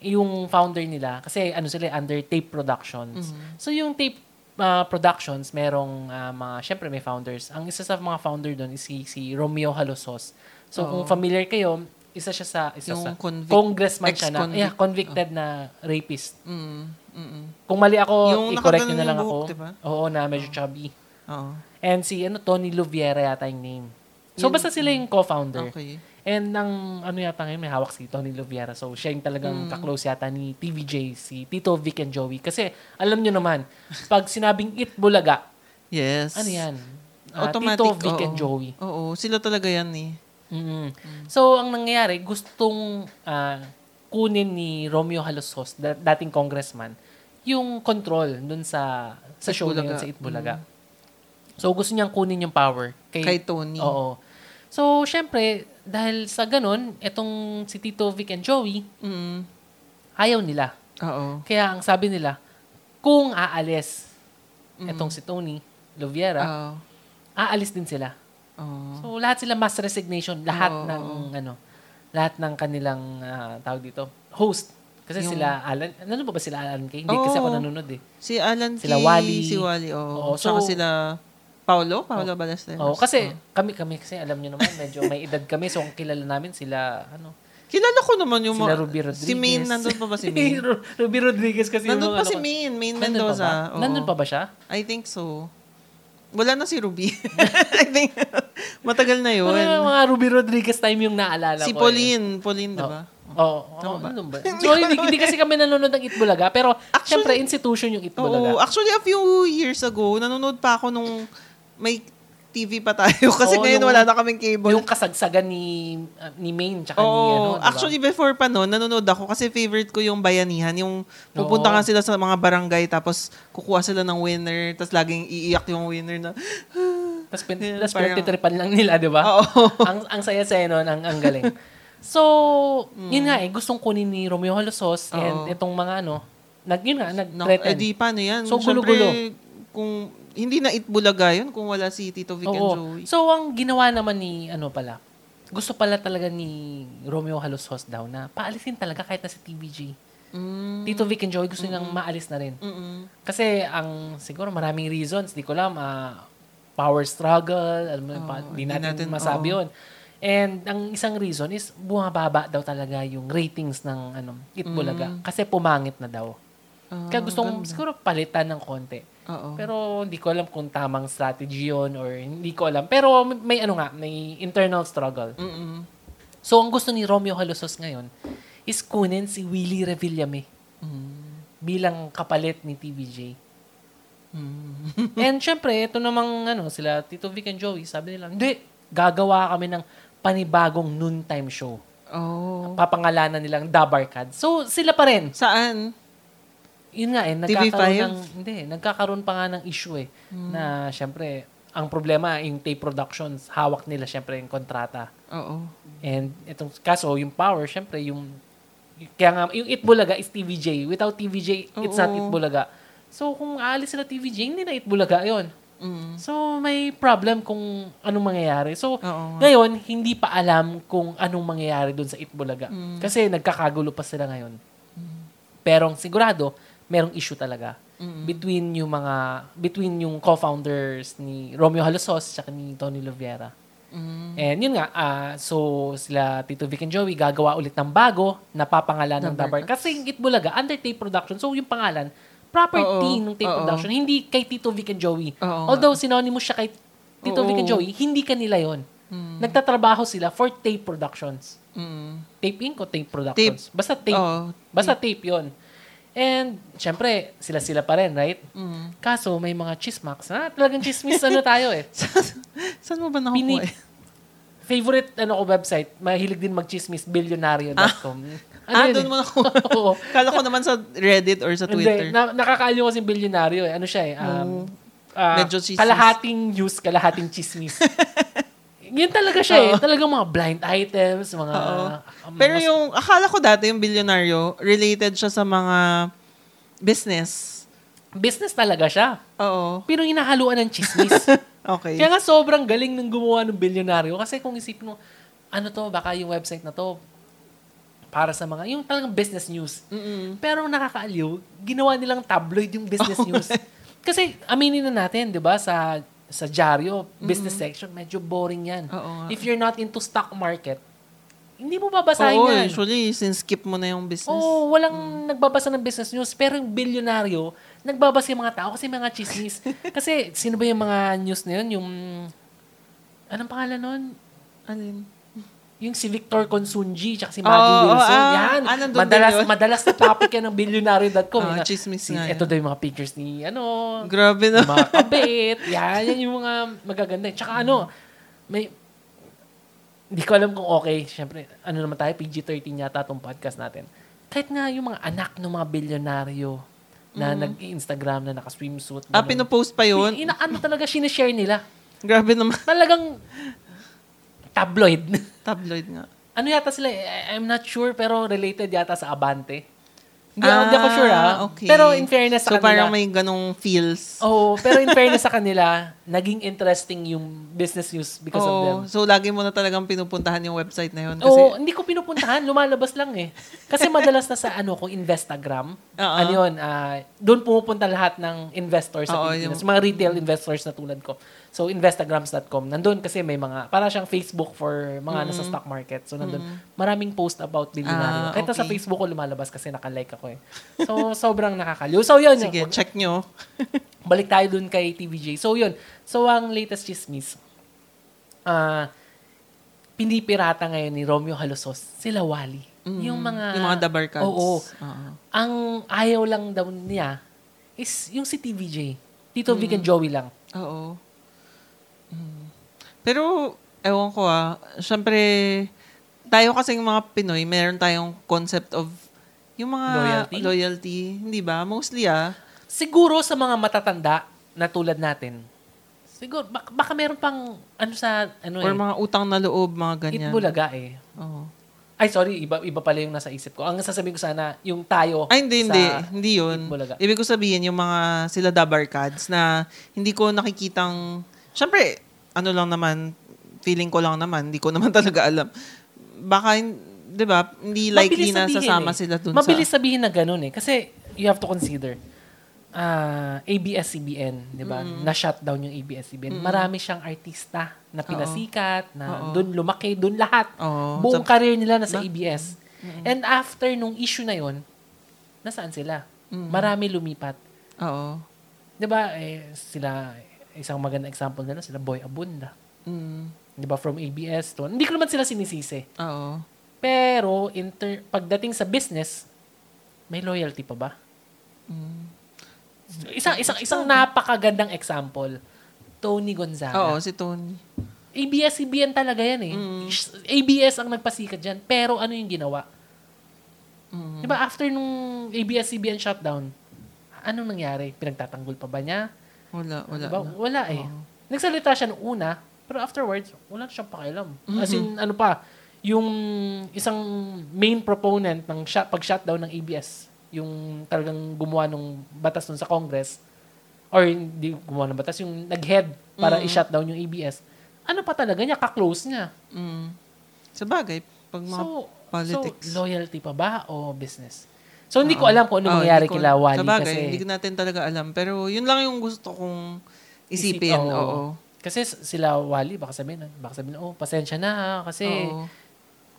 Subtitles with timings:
[0.03, 3.31] yung founder nila kasi ano sila under Tape Productions.
[3.31, 3.55] Mm-hmm.
[3.59, 4.19] So yung Tape
[4.59, 7.55] uh, Productions merong uh, mga syempre may founders.
[7.55, 10.35] Ang isa sa mga founder doon is si, si Romeo Halosos.
[10.73, 14.71] So kung familiar kayo, isa siya sa isa Yung sa convic- congressman siya na yeah,
[14.71, 16.37] convicted na rapist.
[16.43, 19.39] Mm, mm, Kung mali ako, Yung i-correct nakaganon na lang yung ako.
[19.49, 19.69] diba?
[19.83, 20.93] Oo, na medyo chubby.
[21.27, 21.57] Oo.
[21.81, 23.87] And si ano Tony Luviera yata yung name.
[24.33, 25.69] So basta sila yung co-founder.
[25.69, 25.97] Okay.
[26.23, 26.71] And ang
[27.03, 28.73] ano yata ngayon, may hawak si Tony Luviera.
[28.73, 29.69] So siya yung talagang Mm.
[29.69, 32.39] kaklose yata ni TVJ, si Tito, Vic, and Joey.
[32.39, 33.67] Kasi alam nyo naman,
[34.07, 35.49] pag sinabing Itbulaga,
[35.89, 36.33] Yes.
[36.35, 36.75] ano yan?
[37.31, 37.81] Ah, Automatic.
[37.81, 38.23] Tito, Vic, oo.
[38.23, 38.71] and Joey.
[38.79, 40.11] Oo, sila talaga yan eh.
[40.53, 40.87] Mm
[41.27, 43.65] So, ang nangyayari, gustong ah,
[44.07, 46.93] kunin ni Romeo Halosos, da- dating congressman,
[47.43, 49.99] yung control dun sa sa show na yun Itbulaga.
[49.99, 50.55] sa Itbulaga.
[51.57, 52.93] So, gusto niyang kunin yung power.
[53.09, 53.81] Kay, Kay Tony.
[53.81, 54.21] Oo.
[54.69, 59.43] So, syempre, dahil sa ganun, etong si Tito, Vic, and Joey, Mm.
[60.15, 60.73] ayaw nila.
[61.01, 61.43] Oo.
[61.43, 62.39] Kaya ang sabi nila,
[63.01, 64.07] kung aalis
[64.79, 64.89] Mm.
[64.93, 65.59] etong si Tony
[65.95, 66.71] Loviera, Oo.
[67.35, 68.15] aalis din sila.
[68.55, 68.99] Oo.
[68.99, 71.03] So lahat sila mass resignation, lahat Oo, ng
[71.35, 71.53] ano,
[72.11, 74.73] lahat ng kanilang ah, tawag dito, host.
[75.03, 77.03] Kasi Yung- sila Alan, nanonood ba ba sila Alan Kay?
[77.03, 77.57] Hindi kasi ako Oo.
[77.59, 78.01] nanonood eh.
[78.17, 79.39] Si Alan Sila Kay, Wally.
[79.43, 79.91] Si Wally.
[79.91, 81.19] Oo, Tsaka so- sila
[81.63, 82.05] Paulo?
[82.05, 82.79] Paulo Ballesteros.
[82.79, 86.23] Oh, kasi kami kami kasi alam niyo naman medyo may edad kami so ang kilala
[86.23, 87.35] namin sila ano,
[87.67, 88.81] Kilala ko naman yung sila mga...
[88.85, 89.25] Ruby Rodriguez.
[89.25, 90.61] Si Maine, nandun pa ba si Maine?
[90.61, 93.41] Ru- Ruby Rodriguez kasi nandun yung pa ano si Maine, Maine Nandun pa Mendoza.
[93.43, 93.53] ba?
[93.73, 93.81] Oo.
[93.81, 94.43] Nandun pa ba siya?
[94.69, 95.49] I think so.
[96.33, 97.13] Wala na si Ruby.
[97.83, 98.17] I think,
[98.81, 99.53] matagal na yun.
[99.53, 101.79] Mga, mga Ruby Rodriguez time yung naalala Si ko.
[101.79, 101.83] eh.
[101.85, 103.05] Pauline, Pauline, di ba?
[103.37, 103.61] Oo.
[103.81, 104.41] Oh, ano ba?
[104.61, 106.49] So, hindi, hindi kasi kami nanonood ng Itbulaga.
[106.49, 106.73] Pero,
[107.05, 108.11] syempre, institution yung Oo.
[108.13, 108.49] Itbulaga.
[108.65, 111.29] Actually, a few years ago, nanonood pa ako nung
[111.77, 112.01] may
[112.53, 113.33] TV pa tayo.
[113.41, 114.71] Kasi Oo, ngayon yung- wala na kaming cable.
[114.71, 115.65] Yung kasagsagan ni
[116.15, 117.17] uh, ni Maine tsaka ni Oo.
[117.17, 117.65] ano, diba?
[117.65, 120.77] Actually, before pa noon, nanonood ako kasi favorite ko yung Bayanihan.
[120.77, 121.75] Yung pupunta Oo.
[121.75, 126.21] nga sila sa mga barangay tapos kukuha sila ng winner tapos laging iiyak yung winner
[126.21, 126.31] na
[127.33, 129.25] Tapos, pin, Yeah, tapos parang- pinagtitripan lang nila, di ba?
[129.41, 129.73] Oo.
[129.81, 131.49] ang, ang saya-saya nun, ang, ang galing.
[132.03, 132.21] So,
[132.99, 135.47] yun nga eh, gustong kunin ni Romeo Halosos and Oo.
[135.47, 136.19] itong mga ano,
[136.67, 137.63] nag, yun nga, No, nag-threaten.
[137.65, 138.43] eh di paano yan?
[138.43, 139.07] So, gulo-gulo.
[139.71, 142.75] Kung hindi na itbulaga yun kung wala si Tito Vic and Oo.
[142.77, 143.03] Joey.
[143.05, 144.99] So, ang ginawa naman ni, ano pala,
[145.53, 149.93] gusto pala talaga ni Romeo Halosos daw na paalisin talaga kahit na si TVG.
[150.33, 150.89] Mm.
[150.89, 152.57] Tito Vic and Joey gusto nilang maalis na rin.
[152.57, 153.05] Mm-mm.
[153.21, 156.25] Kasi ang siguro maraming reasons, di ko alam, ah,
[156.73, 159.61] power struggle, alam mo, pa, di natin, natin- masabi oo.
[159.61, 159.69] yun.
[160.23, 166.01] And ang isang reason is bumababa daw talaga yung ratings ng ano, Itbulaga kasi pumangit
[166.01, 166.33] na daw.
[166.89, 166.97] Mm.
[166.97, 169.12] Ah, Kaya gustong siguro palitan ng konti.
[169.31, 169.55] Oo.
[169.55, 172.91] Pero hindi ko alam kung tamang strategy yun or hindi ko alam.
[172.91, 175.39] Pero may ano nga, may internal struggle.
[175.39, 175.87] Mm-mm.
[176.43, 178.11] So ang gusto ni Romeo Halosos ngayon
[178.67, 180.51] is kunin si Willie Revillame
[180.83, 181.47] Mm.
[181.63, 183.39] bilang kapalit ni TVJ.
[184.35, 185.15] Mm.
[185.15, 188.59] And syempre, ito namang ano, sila Tito Vic and Joey, sabi nila, hindi,
[188.91, 189.83] gagawa kami ng
[190.19, 191.79] panibagong noontime show.
[192.11, 192.75] Oh.
[192.75, 194.35] Papangalanan nilang The Barkad.
[194.35, 195.31] So, sila pa rin.
[195.33, 195.95] Saan?
[196.93, 197.41] Yun nga eh, TV5?
[197.41, 200.09] nagkakaroon ng, hindi, nagkakaroon pa nga ng issue eh.
[200.29, 200.51] Hmm.
[200.53, 205.09] Na syempre, ang problema, yung tape productions, hawak nila syempre yung kontrata.
[205.33, 205.65] Oo.
[206.05, 208.29] And itong kaso, yung power, syempre, yung
[209.17, 210.87] kaya nga, yung Itbulaga is TVJ.
[210.87, 212.29] Without TVJ, it's not Oo.
[212.29, 212.69] Itbulaga.
[213.09, 215.51] So, kung aalis sila TVJ, hindi na Itbulaga yon
[215.83, 216.15] Mm.
[216.15, 218.79] So, may problem kung anong mangyayari.
[218.79, 219.43] So, Oo nga.
[219.43, 222.71] ngayon, hindi pa alam kung anong mangyayari doon sa Itbulaga.
[222.71, 223.03] Mm.
[223.03, 224.55] Kasi nagkakagulo pa sila ngayon.
[225.67, 226.55] Pero ang sigurado,
[226.89, 227.79] merong issue talaga.
[228.03, 233.55] between yung mga between yung co-founders ni Romeo Halosos at ni Tony Loviera.
[234.35, 238.65] And yun nga, ah, so sila Tito Vic and Joey gagawa ulit ng bago na
[238.65, 239.61] papangalan ng Dabar.
[239.69, 241.37] Kasi yung Itbulaga, under Tape Production.
[241.37, 242.09] So yung pangalan,
[242.49, 243.59] property Oo, ng Tape oo.
[243.63, 243.93] Production.
[243.93, 245.37] Hindi kay Tito Vic and Joey.
[245.45, 245.77] Oo.
[245.77, 246.69] Although synonymous siya kay
[247.21, 247.73] Tito Vic and Oo.
[247.77, 248.81] Joey, hindi kanila yon.
[249.13, 251.61] Nagtatrabaho sila for Tape Productions.
[251.77, 252.25] Mm.
[252.41, 252.81] Tape Inc.
[252.81, 253.69] o Tape Productions?
[253.77, 254.17] Basta Tape.
[254.17, 254.57] Oo.
[254.73, 255.53] Basta tape yon.
[256.13, 258.37] And, syempre, sila-sila pa rin, right?
[258.53, 258.93] Mm.
[259.01, 260.29] Kaso, may mga chismax.
[260.29, 260.53] Ha?
[260.53, 261.89] Talagang chismis ano tayo eh.
[262.85, 263.65] Saan mo ba Pini- nakukuha?
[263.65, 263.73] eh?
[264.63, 268.17] Favorite ano ko website, mahilig din mag-chismis, billionario.com.
[268.63, 269.11] Ah, yun doon eh?
[269.11, 269.51] mo nakuha.
[270.15, 272.09] Kala ko naman sa Reddit or sa Twitter.
[272.09, 273.73] Hindi, na, nakakaaliw kasi bilyonaryo eh.
[273.75, 274.15] Ano siya eh?
[274.21, 274.69] Um,
[275.17, 275.81] ah, Medyo chismis.
[275.81, 277.81] kalahating news, kalahating chismis.
[278.93, 279.73] Yun talaga siya eh.
[279.77, 281.55] Talagang mga blind items, mga...
[282.29, 286.13] Um, Pero mga- yung, akala ko dati yung bilyonaryo, related siya sa mga
[286.77, 287.65] business.
[288.13, 289.17] business talaga siya.
[289.41, 289.81] Oo.
[289.83, 291.17] Pero hinahaluan ng chismis.
[291.63, 291.95] Okay.
[291.95, 294.19] Kaya nga sobrang galing ng gumawa ng bilyonaryo.
[294.19, 294.99] Kasi kung isipin mo,
[295.47, 296.99] ano to, baka yung website na to,
[298.11, 299.87] para sa mga, yung talagang business news.
[299.87, 300.37] Mm-mm.
[300.37, 303.31] Pero nakakaaliw, ginawa nilang tabloid yung business Oh.
[303.31, 303.47] news.
[304.03, 308.85] Kasi aminin na natin, di ba, sa sa dyaryo, business section, medyo boring yan.
[308.89, 309.29] Oo.
[309.29, 310.81] If you're not into stock market,
[311.63, 312.67] hindi mo babasahin Oo, yan.
[312.67, 314.35] usually, since skip mo na yung business.
[314.35, 316.35] Oo, walang nagbabasa ng business news.
[316.35, 317.55] Pero yung bilyonaryo,
[317.87, 319.63] nagbabasa yung mga tao kasi mga chismis.
[319.97, 321.79] kasi sino ba yung mga news na yun?
[321.79, 321.89] Yung,
[323.31, 324.03] anong pangalan nun?
[324.67, 325.07] Alin?
[325.83, 328.15] Yung si Victor Consunji tsaka si Maggie Wilson.
[328.15, 328.63] ah, yan.
[328.63, 329.47] ah, madalas, yun.
[329.51, 331.43] madalas na topic yan ng bilyonaryo.com.
[331.45, 333.63] Ah, Yung- chismis nga Ito daw yung mga pictures ni, ano,
[334.07, 334.63] Grabe na.
[334.63, 335.59] mga kabit.
[335.67, 336.53] yan, yan yung mga
[336.87, 337.27] magaganda.
[337.35, 337.91] Tsaka ano,
[338.47, 338.71] may,
[340.07, 341.03] hindi ko alam kung okay.
[341.03, 343.83] Siyempre, ano naman tayo, PG-13 yata itong podcast natin.
[344.29, 346.53] Kahit nga yung mga anak ng mga bilyonaryo
[347.13, 349.11] na nag-Instagram na naka-swimsuit.
[349.11, 349.29] Ah, ganun.
[349.35, 350.15] pinopost pa yun?
[350.15, 351.61] Ina, ano talaga, sinishare nila.
[352.01, 352.55] Grabe naman.
[352.63, 353.19] Talagang
[354.53, 355.05] tabloid.
[355.43, 356.05] Tabloid nga.
[356.33, 359.69] ano yata sila, I- I'm not sure, pero related yata sa Abante.
[360.33, 361.35] Hindi, Ah, hindi ako sure ah.
[361.45, 361.67] okay.
[361.67, 362.65] Pero in fairness sa So, kanila.
[362.65, 364.17] parang may ganong feels.
[364.19, 367.23] Oo, pero in fairness sa kanila, naging interesting yung
[367.55, 368.77] business news because of them.
[368.83, 368.91] Oo.
[368.91, 371.17] So, lagi mo na talagang pinupuntahan yung website na yun.
[371.23, 373.31] Kasi, Oo, hindi ko pinupuntahan, lumalabas lang eh.
[373.71, 375.79] Kasi madalas na sa ano ko, Instagram.
[375.79, 376.17] Oo.
[376.19, 379.63] Ano yun, ah, doon pumupunta lahat ng investors sa Oo, Pilipinas.
[379.63, 381.15] yung- Mga retail investors na tulad ko.
[381.53, 382.67] So, instagrams.com.
[382.67, 386.03] Nandun kasi may mga, para siyang Facebook for mga nasa stock market.
[386.09, 386.41] So, nandun,
[386.75, 388.23] maraming post about Ah, bilyonaryo.
[388.35, 388.75] Kahit sa okay.
[388.75, 390.39] Facebook ko lumalabas kasi nakalike ako eh.
[390.83, 390.93] So,
[391.29, 392.03] sobrang nakakaliw.
[392.03, 392.41] So, yun.
[392.41, 392.73] sige, yun.
[392.73, 393.23] check nyo.
[394.03, 395.39] Balik tayo dun kay TVJ.
[395.39, 395.73] So, yun.
[396.03, 397.39] So, ang latest chismis,
[398.43, 398.91] ah,
[399.95, 402.63] pinipirata ngayon ni Romeo Halosos, sila Wally.
[402.83, 403.55] Yung mga...
[403.55, 404.27] yung mga dabar cards.
[404.27, 404.59] Oo.
[404.59, 405.09] Oo.
[405.31, 405.53] Ang
[405.87, 407.23] ayaw lang daw niya
[407.79, 408.99] is yung si TVJ.
[409.33, 410.29] Tito Vic and Joey lang.
[410.59, 410.99] Oo.
[412.11, 412.45] Mm.
[413.07, 415.19] Pero, ewan ko ah, syempre,
[416.29, 418.91] tayo kasing mga Pinoy, meron tayong concept of
[419.61, 420.41] yung mga Loyalty?
[420.41, 421.63] loyalty hindi ba?
[421.69, 422.33] Mostly ah.
[422.73, 424.25] Siguro sa mga matatanda
[424.57, 425.45] na tulad natin,
[426.09, 430.09] siguro, baka, baka meron pang ano sa, ano Or eh, mga utang na loob, mga
[430.09, 430.33] ganyan.
[430.33, 430.97] itbulaga eh.
[431.21, 431.45] Oo.
[432.01, 433.63] Ay, sorry, iba, iba pala yung nasa isip ko.
[433.63, 435.29] Ang sasabihin ko sana, yung tayo.
[435.29, 435.85] Ay, hindi, sa hindi.
[436.17, 436.59] Hindi yun.
[436.67, 436.95] Itbulaga.
[436.97, 441.21] Ibig ko sabihin, yung mga sila dabar cards na hindi ko nakikitang,
[441.53, 442.01] syempre,
[442.33, 443.13] ano lang naman,
[443.61, 445.47] feeling ko lang naman, hindi ko naman talaga alam.
[446.25, 446.81] Baka, hin-
[447.13, 448.97] di ba, hindi likely Mabilis na sabihin sasama eh.
[448.97, 449.77] sila dun Mabilis sa...
[449.77, 450.51] sabihin na ganun eh.
[450.51, 452.01] Kasi you have to consider,
[452.73, 454.81] ah ABS-CBN, di ba?
[454.81, 456.41] Na-shutdown yung ABS-CBN.
[456.41, 459.37] Marami siyang artista na pinasikat, na Oo.
[459.37, 460.49] doon lumaki, doon lahat.
[460.57, 461.05] Oo.
[461.05, 462.57] Buong Sa- career nila nasa ABS.
[463.07, 464.65] And after nung issue na yon
[465.45, 466.03] nasaan sila?
[466.33, 467.37] Marami lumipat.
[467.85, 468.17] Oo.
[468.75, 470.17] Di ba, eh, sila,
[470.57, 472.57] isang maganda example nila, sila Boy Abunda.
[472.89, 473.29] Mm.
[473.53, 475.85] Di ba, from ABS to, hindi ko naman sila sinisisi.
[476.01, 476.41] Oo.
[476.83, 479.29] Pero, inter, pagdating sa business,
[480.09, 480.91] may loyalty pa ba?
[483.13, 485.41] Isang, isang, isang napakagandang example,
[486.03, 486.93] Tony Gonzaga.
[486.93, 487.57] Oo, si Tony.
[488.13, 489.55] ABS-CBN talaga yan eh.
[490.29, 491.59] ABS ang nagpasikat dyan.
[491.65, 492.69] Pero ano yung ginawa?
[493.93, 496.53] Di ba after nung ABS-CBN shutdown,
[497.25, 497.93] anong nangyari?
[497.97, 499.09] Pinagtatanggol pa ba niya?
[499.53, 500.05] Wala, wala.
[500.09, 500.21] Diba?
[500.25, 500.33] na.
[500.37, 500.85] Wala eh.
[501.33, 504.29] Nagsalita siya nung una, pero afterwards, wala siyang pakialam.
[504.61, 505.45] As in, ano pa,
[505.85, 506.09] yung
[506.73, 506.97] isang
[507.53, 510.51] main proponent ng shut, pag-shutdown ng ABS, yung
[510.87, 513.21] talagang gumawa ng batas nun sa Congress,
[513.89, 517.45] or hindi gumawa ng batas, yung nag-head para i-shutdown yung ABS,
[517.85, 519.29] ano pa talaga niya, ka-close niya.
[519.53, 519.93] Mm.
[520.51, 522.65] Sa bagay, pag mga So, politics.
[522.67, 524.49] so, loyalty pa ba o business?
[524.89, 527.05] So, hindi ko alam kung ano Oh, mangyari hindi ko- kila Wally Sa bagay, kasi...
[527.07, 528.13] hindi ko natin talaga alam.
[528.13, 529.81] Pero yun lang yung gusto kong
[530.29, 530.73] isipin.
[530.73, 530.97] Isip- oo.
[530.97, 531.21] Oo.
[531.59, 535.45] Kasi sila Wally, baka sabihin, baka sabihin, oh, pasensya na ha, kasi Oo.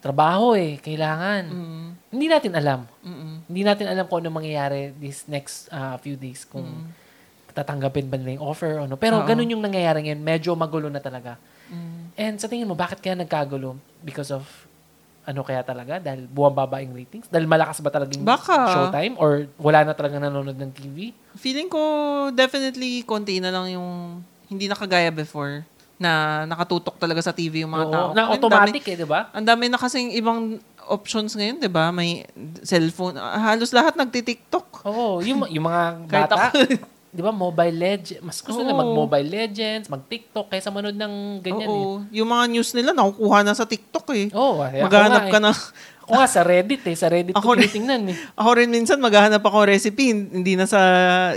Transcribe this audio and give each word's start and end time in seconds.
Trabaho 0.03 0.51
eh, 0.59 0.75
kailangan. 0.83 1.47
Mm. 1.47 1.87
Hindi 2.11 2.27
natin 2.27 2.51
alam. 2.59 2.83
Mm-mm. 2.99 3.47
Hindi 3.47 3.61
natin 3.63 3.87
alam 3.87 4.03
kung 4.11 4.19
ano 4.19 4.35
mangyayari 4.35 4.91
this 4.99 5.23
next 5.31 5.71
ah, 5.71 5.95
few 6.03 6.19
days 6.19 6.43
kung 6.43 6.67
tatanggapin 7.55 8.11
ba 8.11 8.19
nila 8.19 8.35
yung 8.35 8.43
offer 8.43 8.83
o 8.83 8.89
ano. 8.89 8.99
Pero 8.99 9.23
Oo. 9.23 9.27
ganun 9.29 9.47
yung 9.47 9.63
nangyayari 9.63 10.03
ngayon. 10.03 10.19
Medyo 10.19 10.51
magulo 10.59 10.91
na 10.91 10.99
talaga. 10.99 11.39
Mm. 11.71 12.03
And 12.19 12.35
sa 12.35 12.51
tingin 12.51 12.67
mo, 12.67 12.75
bakit 12.75 12.99
kaya 12.99 13.15
nagkagulo? 13.15 13.79
Because 14.03 14.33
of 14.33 14.43
ano 15.23 15.39
kaya 15.47 15.63
talaga? 15.63 16.03
Dahil 16.03 16.27
bumababa 16.27 16.83
yung 16.83 16.91
ratings? 16.91 17.31
Dahil 17.31 17.47
malakas 17.47 17.79
ba 17.79 17.87
talaga 17.87 18.11
yung 18.11 18.27
Baka. 18.27 18.59
showtime? 18.75 19.15
Or 19.15 19.47
wala 19.55 19.87
na 19.87 19.95
talaga 19.95 20.19
nanonood 20.19 20.59
ng 20.59 20.71
TV? 20.75 21.15
Feeling 21.39 21.71
ko 21.71 21.79
definitely 22.35 23.07
konti 23.07 23.39
na 23.39 23.53
lang 23.55 23.71
yung 23.71 24.19
hindi 24.51 24.67
nakagaya 24.67 25.09
before 25.09 25.63
na 25.95 26.11
nakatutok 26.45 26.97
talaga 26.97 27.21
sa 27.21 27.31
TV 27.31 27.63
yung 27.63 27.71
mga 27.71 27.85
Oo, 27.85 27.93
tao. 27.93 28.07
na 28.11 28.27
automatic 28.29 28.81
dami- 28.81 28.91
eh, 28.91 28.97
di 28.97 29.05
ba? 29.05 29.29
Ang 29.29 29.45
dami 29.45 29.65
na 29.67 29.77
kasing 29.77 30.11
ibang 30.13 30.57
options 30.85 31.31
ngayon, 31.31 31.57
'di 31.57 31.69
ba? 31.69 31.89
May 31.89 32.27
cellphone, 32.61 33.15
ah, 33.15 33.39
halos 33.47 33.71
lahat 33.71 33.95
nagti-TikTok. 33.95 34.83
Oo, 34.83 35.21
yung, 35.21 35.47
yung 35.47 35.63
mga 35.63 35.83
bata, 36.11 36.51
di 37.07 37.21
ba, 37.21 37.29
mobile 37.29 37.71
legends. 37.71 38.19
Mas 38.19 38.41
gusto 38.41 38.59
nila 38.59 38.73
Oo. 38.73 38.81
mag-mobile 38.83 39.29
legends, 39.29 39.87
mag-TikTok, 39.87 40.49
kaysa 40.49 40.69
manood 40.69 40.97
ng 40.97 41.13
ganyan 41.39 41.69
eh. 41.69 41.85
Oo, 41.87 42.03
yung 42.09 42.27
mga 42.27 42.43
news 42.49 42.73
nila 42.73 42.91
nakukuha 42.91 43.39
na 43.41 43.53
sa 43.53 43.63
TikTok 43.63 44.05
eh. 44.11 44.27
Oo, 44.33 44.59
eh, 44.61 44.81
ako 44.81 44.83
Maghanap 44.83 45.21
nga 45.21 45.29
ka 45.29 45.39
eh. 45.39 45.45
na. 45.45 45.51
Ako 46.03 46.11
nga 46.19 46.27
sa 46.27 46.41
Reddit 46.43 46.83
eh. 46.83 46.95
Sa 46.99 47.07
Reddit 47.07 47.31
Ako 47.31 47.47
ko 47.47 47.53
rin. 47.53 47.63
tinitingnan 47.63 48.11
eh. 48.11 48.17
Ako 48.35 48.49
rin 48.59 48.67
minsan 48.67 48.99
maghahanap 48.99 49.39
ako 49.39 49.57
recipe, 49.63 50.11
hindi 50.11 50.59
na 50.59 50.67
sa 50.67 50.81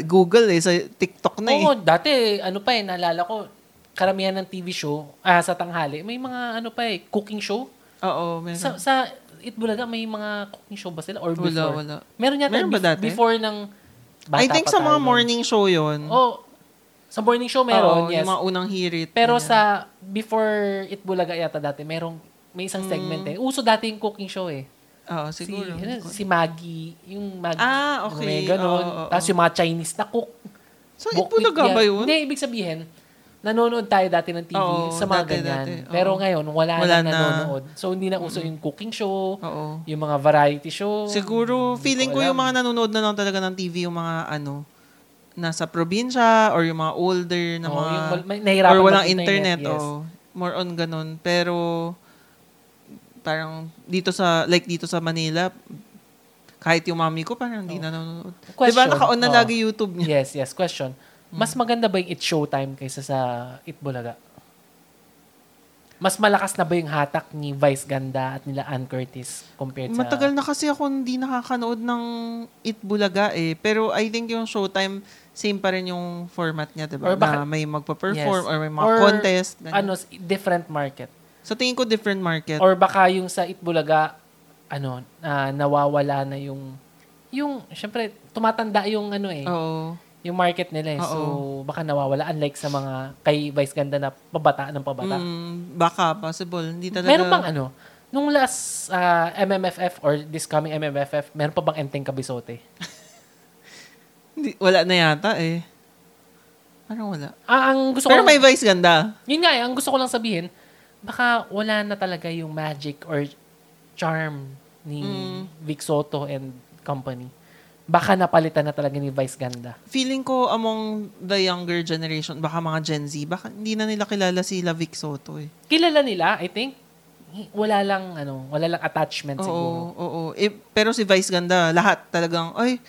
Google 0.02 0.50
eh, 0.50 0.58
sa 0.58 0.74
TikTok 0.74 1.38
na 1.38 1.54
eh. 1.54 1.62
Oo, 1.62 1.78
dati, 1.78 2.10
ano 2.40 2.58
pa 2.58 2.74
eh, 2.74 2.82
naalala 2.82 3.22
ko, 3.22 3.46
karamihan 3.96 4.36
ng 4.36 4.44
TV 4.44 4.70
show, 4.70 5.08
ah, 5.20 5.40
sa 5.40 5.52
tanghali, 5.52 6.04
may 6.04 6.16
mga 6.16 6.60
ano 6.60 6.68
pa 6.68 6.84
eh, 6.84 7.00
cooking 7.06 7.40
show. 7.40 7.64
Oo, 7.98 8.26
meron. 8.38 8.60
Sa, 8.60 8.76
sa 8.76 9.08
Itbulaga, 9.40 9.82
may 9.82 10.04
mga 10.04 10.52
cooking 10.52 10.76
show 10.76 10.92
ba 10.92 11.00
sila? 11.00 11.18
Or 11.18 11.32
wala, 11.32 11.40
before? 11.40 11.74
wala. 11.74 11.94
Meron 12.16 12.36
yata 12.38 12.52
Meron 12.52 12.68
ba 12.68 12.80
dati? 12.84 13.02
before 13.02 13.34
ng 13.34 13.56
bata 14.26 14.38
I 14.38 14.46
think 14.46 14.66
sa 14.66 14.78
mga 14.78 14.98
tayo 14.98 15.06
morning 15.06 15.40
show 15.40 15.64
yon. 15.64 16.04
Oh, 16.06 16.44
sa 17.08 17.22
morning 17.22 17.48
show 17.48 17.62
meron, 17.62 18.04
Oo, 18.04 18.10
yes. 18.10 18.20
Yung 18.20 18.28
mga 18.28 18.42
unang 18.42 18.66
hirit. 18.66 19.08
Pero 19.10 19.38
ganyan. 19.38 19.48
sa 19.48 19.58
before 20.02 20.52
Itbulaga 20.86 21.32
yata 21.32 21.56
dati, 21.56 21.80
merong 21.80 22.18
may 22.52 22.66
isang 22.66 22.84
segment 22.84 23.22
Mm. 23.22 23.32
eh. 23.32 23.36
Uso 23.38 23.60
dati 23.60 23.86
yung 23.86 23.96
cooking 23.96 24.28
show 24.28 24.48
eh. 24.48 24.68
Oo, 25.06 25.30
Si, 25.30 25.46
siguro. 25.46 25.72
ano, 25.72 26.02
si 26.04 26.26
Maggie, 26.26 26.98
yung 27.06 27.38
Maggie. 27.38 27.62
Ah, 27.62 28.10
okay. 28.10 28.26
May 28.26 28.40
ganun. 28.42 28.82
Oo, 28.82 28.92
oo, 28.98 29.08
Tapos 29.08 29.24
yung 29.24 29.38
mga 29.38 29.52
Chinese 29.54 29.94
na 29.94 30.04
cook. 30.04 30.28
So, 30.96 31.06
Itbulaga 31.14 31.70
ba 31.70 31.80
yun? 31.80 32.02
Hindi, 32.02 32.26
ibig 32.26 32.36
sabihin, 32.36 32.84
nanonood 33.46 33.86
tayo 33.86 34.10
dati 34.10 34.34
ng 34.34 34.42
TV 34.42 34.58
Oo, 34.58 34.90
sa 34.90 35.06
mga 35.06 35.22
dati, 35.22 35.30
ganyan. 35.32 35.46
dati. 35.62 35.72
Oo. 35.80 35.92
Pero 35.94 36.10
ngayon, 36.16 36.44
wala, 36.50 36.72
Wala 36.82 36.96
na 36.98 37.06
na. 37.06 37.14
nanonood. 37.14 37.62
So, 37.72 37.94
hindi 37.94 38.10
na 38.10 38.18
uso 38.18 38.42
yung 38.42 38.58
cooking 38.58 38.90
show, 38.90 39.38
Oo. 39.38 39.86
yung 39.86 40.00
mga 40.02 40.16
variety 40.18 40.68
show. 40.68 41.06
Siguro, 41.06 41.78
feeling 41.78 42.10
ko 42.10 42.18
alam. 42.18 42.34
yung 42.34 42.38
mga 42.38 42.52
nanonood 42.58 42.90
na 42.90 43.00
lang 43.00 43.14
talaga 43.14 43.38
ng 43.40 43.54
TV, 43.54 43.86
yung 43.86 43.94
mga 43.94 44.26
ano, 44.28 44.66
nasa 45.32 45.62
probinsya 45.64 46.50
or 46.50 46.66
yung 46.66 46.80
mga 46.80 46.92
older 46.92 47.46
na 47.60 47.68
Oo, 47.68 47.76
mga... 47.76 47.90
yung 47.92 48.06
wal- 48.10 48.26
may- 48.26 48.42
nahirapan 48.42 48.72
or 48.72 48.78
walang 48.82 49.04
mag-internet, 49.04 49.58
internet. 49.62 49.78
yes. 49.78 49.84
oh. 49.84 50.00
More 50.34 50.52
on 50.52 50.68
ganun. 50.74 51.08
Pero, 51.22 51.54
parang 53.22 53.70
dito 53.84 54.10
sa, 54.10 54.42
like 54.44 54.64
dito 54.64 54.84
sa 54.84 54.98
Manila, 54.98 55.48
kahit 56.56 56.82
yung 56.84 56.98
mami 56.98 57.22
ko, 57.22 57.38
parang 57.38 57.62
hindi 57.62 57.78
nanonood. 57.78 58.34
Di 58.34 58.50
ba, 58.50 58.58
Question. 58.58 58.90
naka-on 58.90 59.18
na 59.18 59.30
Oo. 59.30 59.36
lagi 59.36 59.54
YouTube 59.54 59.92
niya. 59.94 60.18
Yes, 60.18 60.34
yes. 60.34 60.50
Question. 60.50 60.90
Mas 61.28 61.52
maganda 61.52 61.86
ba 61.86 61.98
yung 61.98 62.08
It's 62.08 62.22
Showtime 62.22 62.74
kaysa 62.74 63.02
sa 63.02 63.18
Itbulaga? 63.62 64.14
Mas 65.96 66.20
malakas 66.20 66.52
na 66.52 66.64
ba 66.64 66.76
yung 66.76 66.92
hatak 66.92 67.32
ni 67.32 67.56
Vice 67.56 67.88
Ganda 67.88 68.36
at 68.36 68.44
nila 68.44 68.68
Ann 68.68 68.84
Curtis 68.84 69.48
compared 69.56 69.96
sa... 69.96 70.04
Matagal 70.04 70.36
na 70.36 70.44
kasi 70.44 70.68
ako 70.68 70.92
hindi 70.92 71.16
nakakanood 71.16 71.80
ng 71.80 72.02
Itbulaga 72.60 73.32
eh. 73.32 73.56
Pero 73.56 73.96
I 73.96 74.12
think 74.12 74.28
yung 74.28 74.44
Showtime, 74.44 75.00
same 75.32 75.56
pa 75.56 75.72
rin 75.72 75.88
yung 75.88 76.28
format 76.28 76.68
niya, 76.76 76.84
di 76.84 77.00
Or 77.00 77.16
ba? 77.16 77.24
baka- 77.24 77.40
na 77.40 77.48
may 77.48 77.64
magpa-perform 77.64 78.12
Yes. 78.44 78.44
or 78.44 78.56
may 78.60 78.68
mga 78.68 78.84
Or 78.84 78.96
contest. 79.00 79.56
ganyan. 79.56 79.72
Ano, 79.72 79.90
different 80.20 80.68
market. 80.68 81.08
Sa 81.40 81.56
tingin 81.56 81.72
ko, 81.72 81.88
different 81.88 82.20
market. 82.20 82.60
Or 82.60 82.76
baka 82.76 83.08
yung 83.08 83.32
sa 83.32 83.48
Itbulaga, 83.48 84.20
ano, 84.68 85.00
ah, 85.24 85.48
nawawala 85.48 86.28
na 86.28 86.36
yung... 86.36 86.76
Yung, 87.32 87.64
syempre, 87.72 88.12
tumatanda 88.36 88.84
yung 88.84 89.08
ano 89.08 89.32
eh. 89.32 89.48
Oo. 89.48 89.96
Yung 90.26 90.34
market 90.34 90.68
nila 90.68 90.90
eh. 90.92 91.00
So, 91.00 91.16
baka 91.62 91.80
nawawala. 91.80 92.26
Unlike 92.28 92.56
sa 92.56 92.66
mga 92.68 92.92
kay 93.22 93.48
Vice 93.48 93.70
Ganda 93.72 93.96
na 93.96 94.10
pabata 94.10 94.68
ng 94.68 94.82
pabata. 94.82 95.16
Mm, 95.16 95.78
baka, 95.78 96.12
possible. 96.14 96.66
Hindi 96.66 96.90
talaga. 96.90 97.08
Meron 97.08 97.30
bang 97.30 97.44
ano, 97.48 97.64
nung 98.08 98.26
last 98.28 98.90
ah, 98.90 99.30
MMFF 99.36 100.02
or 100.02 100.18
this 100.24 100.44
coming 100.44 100.74
MMFF, 100.74 101.30
meron 101.30 101.54
pa 101.54 101.62
bang 101.62 101.86
Enteng 101.86 102.02
Kabisote? 102.02 102.58
Hindi, 104.34 104.52
wala 104.58 104.84
na 104.84 104.94
yata 104.94 105.38
eh. 105.38 105.64
Parang 106.86 107.10
wala. 107.10 107.34
Ah, 107.48 107.72
ang 107.72 107.94
gusto 107.94 108.06
Pero 108.06 108.22
ko 108.22 108.28
may 108.28 108.38
vice 108.38 108.62
ganda. 108.62 109.16
yun 109.24 109.42
nga, 109.42 109.54
eh, 109.54 109.62
ang 109.64 109.74
gusto 109.74 109.90
ko 109.90 109.98
lang 109.98 110.06
sabihin, 110.06 110.46
baka 111.00 111.46
wala 111.48 111.82
na 111.82 111.94
talaga 111.94 112.28
yung 112.28 112.52
magic 112.52 113.02
or 113.06 113.26
charm 113.94 114.54
ni 114.82 115.02
Mm. 115.02 115.40
Vic 115.62 115.82
Soto 115.82 116.26
and 116.26 116.54
company. 116.82 117.26
Baka 117.86 118.18
napalitan 118.18 118.66
na 118.66 118.74
talaga 118.74 118.98
ni 118.98 119.14
Vice 119.14 119.38
Ganda. 119.38 119.78
Feeling 119.86 120.26
ko 120.26 120.50
among 120.50 121.06
the 121.22 121.46
younger 121.46 121.86
generation, 121.86 122.42
baka 122.42 122.58
mga 122.58 122.82
Gen 122.82 123.06
Z, 123.06 123.14
baka 123.30 123.46
hindi 123.46 123.78
na 123.78 123.86
nila 123.86 124.02
kilala 124.02 124.42
si 124.42 124.58
Vic 124.58 124.98
Soto 124.98 125.38
eh. 125.38 125.46
Kilala 125.70 126.02
nila, 126.02 126.34
I 126.42 126.50
think, 126.50 126.74
wala 127.54 127.86
lang 127.86 128.18
ano, 128.18 128.50
wala 128.50 128.66
lang 128.74 128.82
attachment 128.82 129.38
Oo, 129.38 129.46
siguro. 129.46 129.78
oo. 129.94 130.22
Eh, 130.34 130.50
pero 130.50 130.90
si 130.90 131.06
Vice 131.06 131.30
Ganda, 131.30 131.70
lahat 131.70 132.10
talagang, 132.10 132.58
ay, 132.58 132.82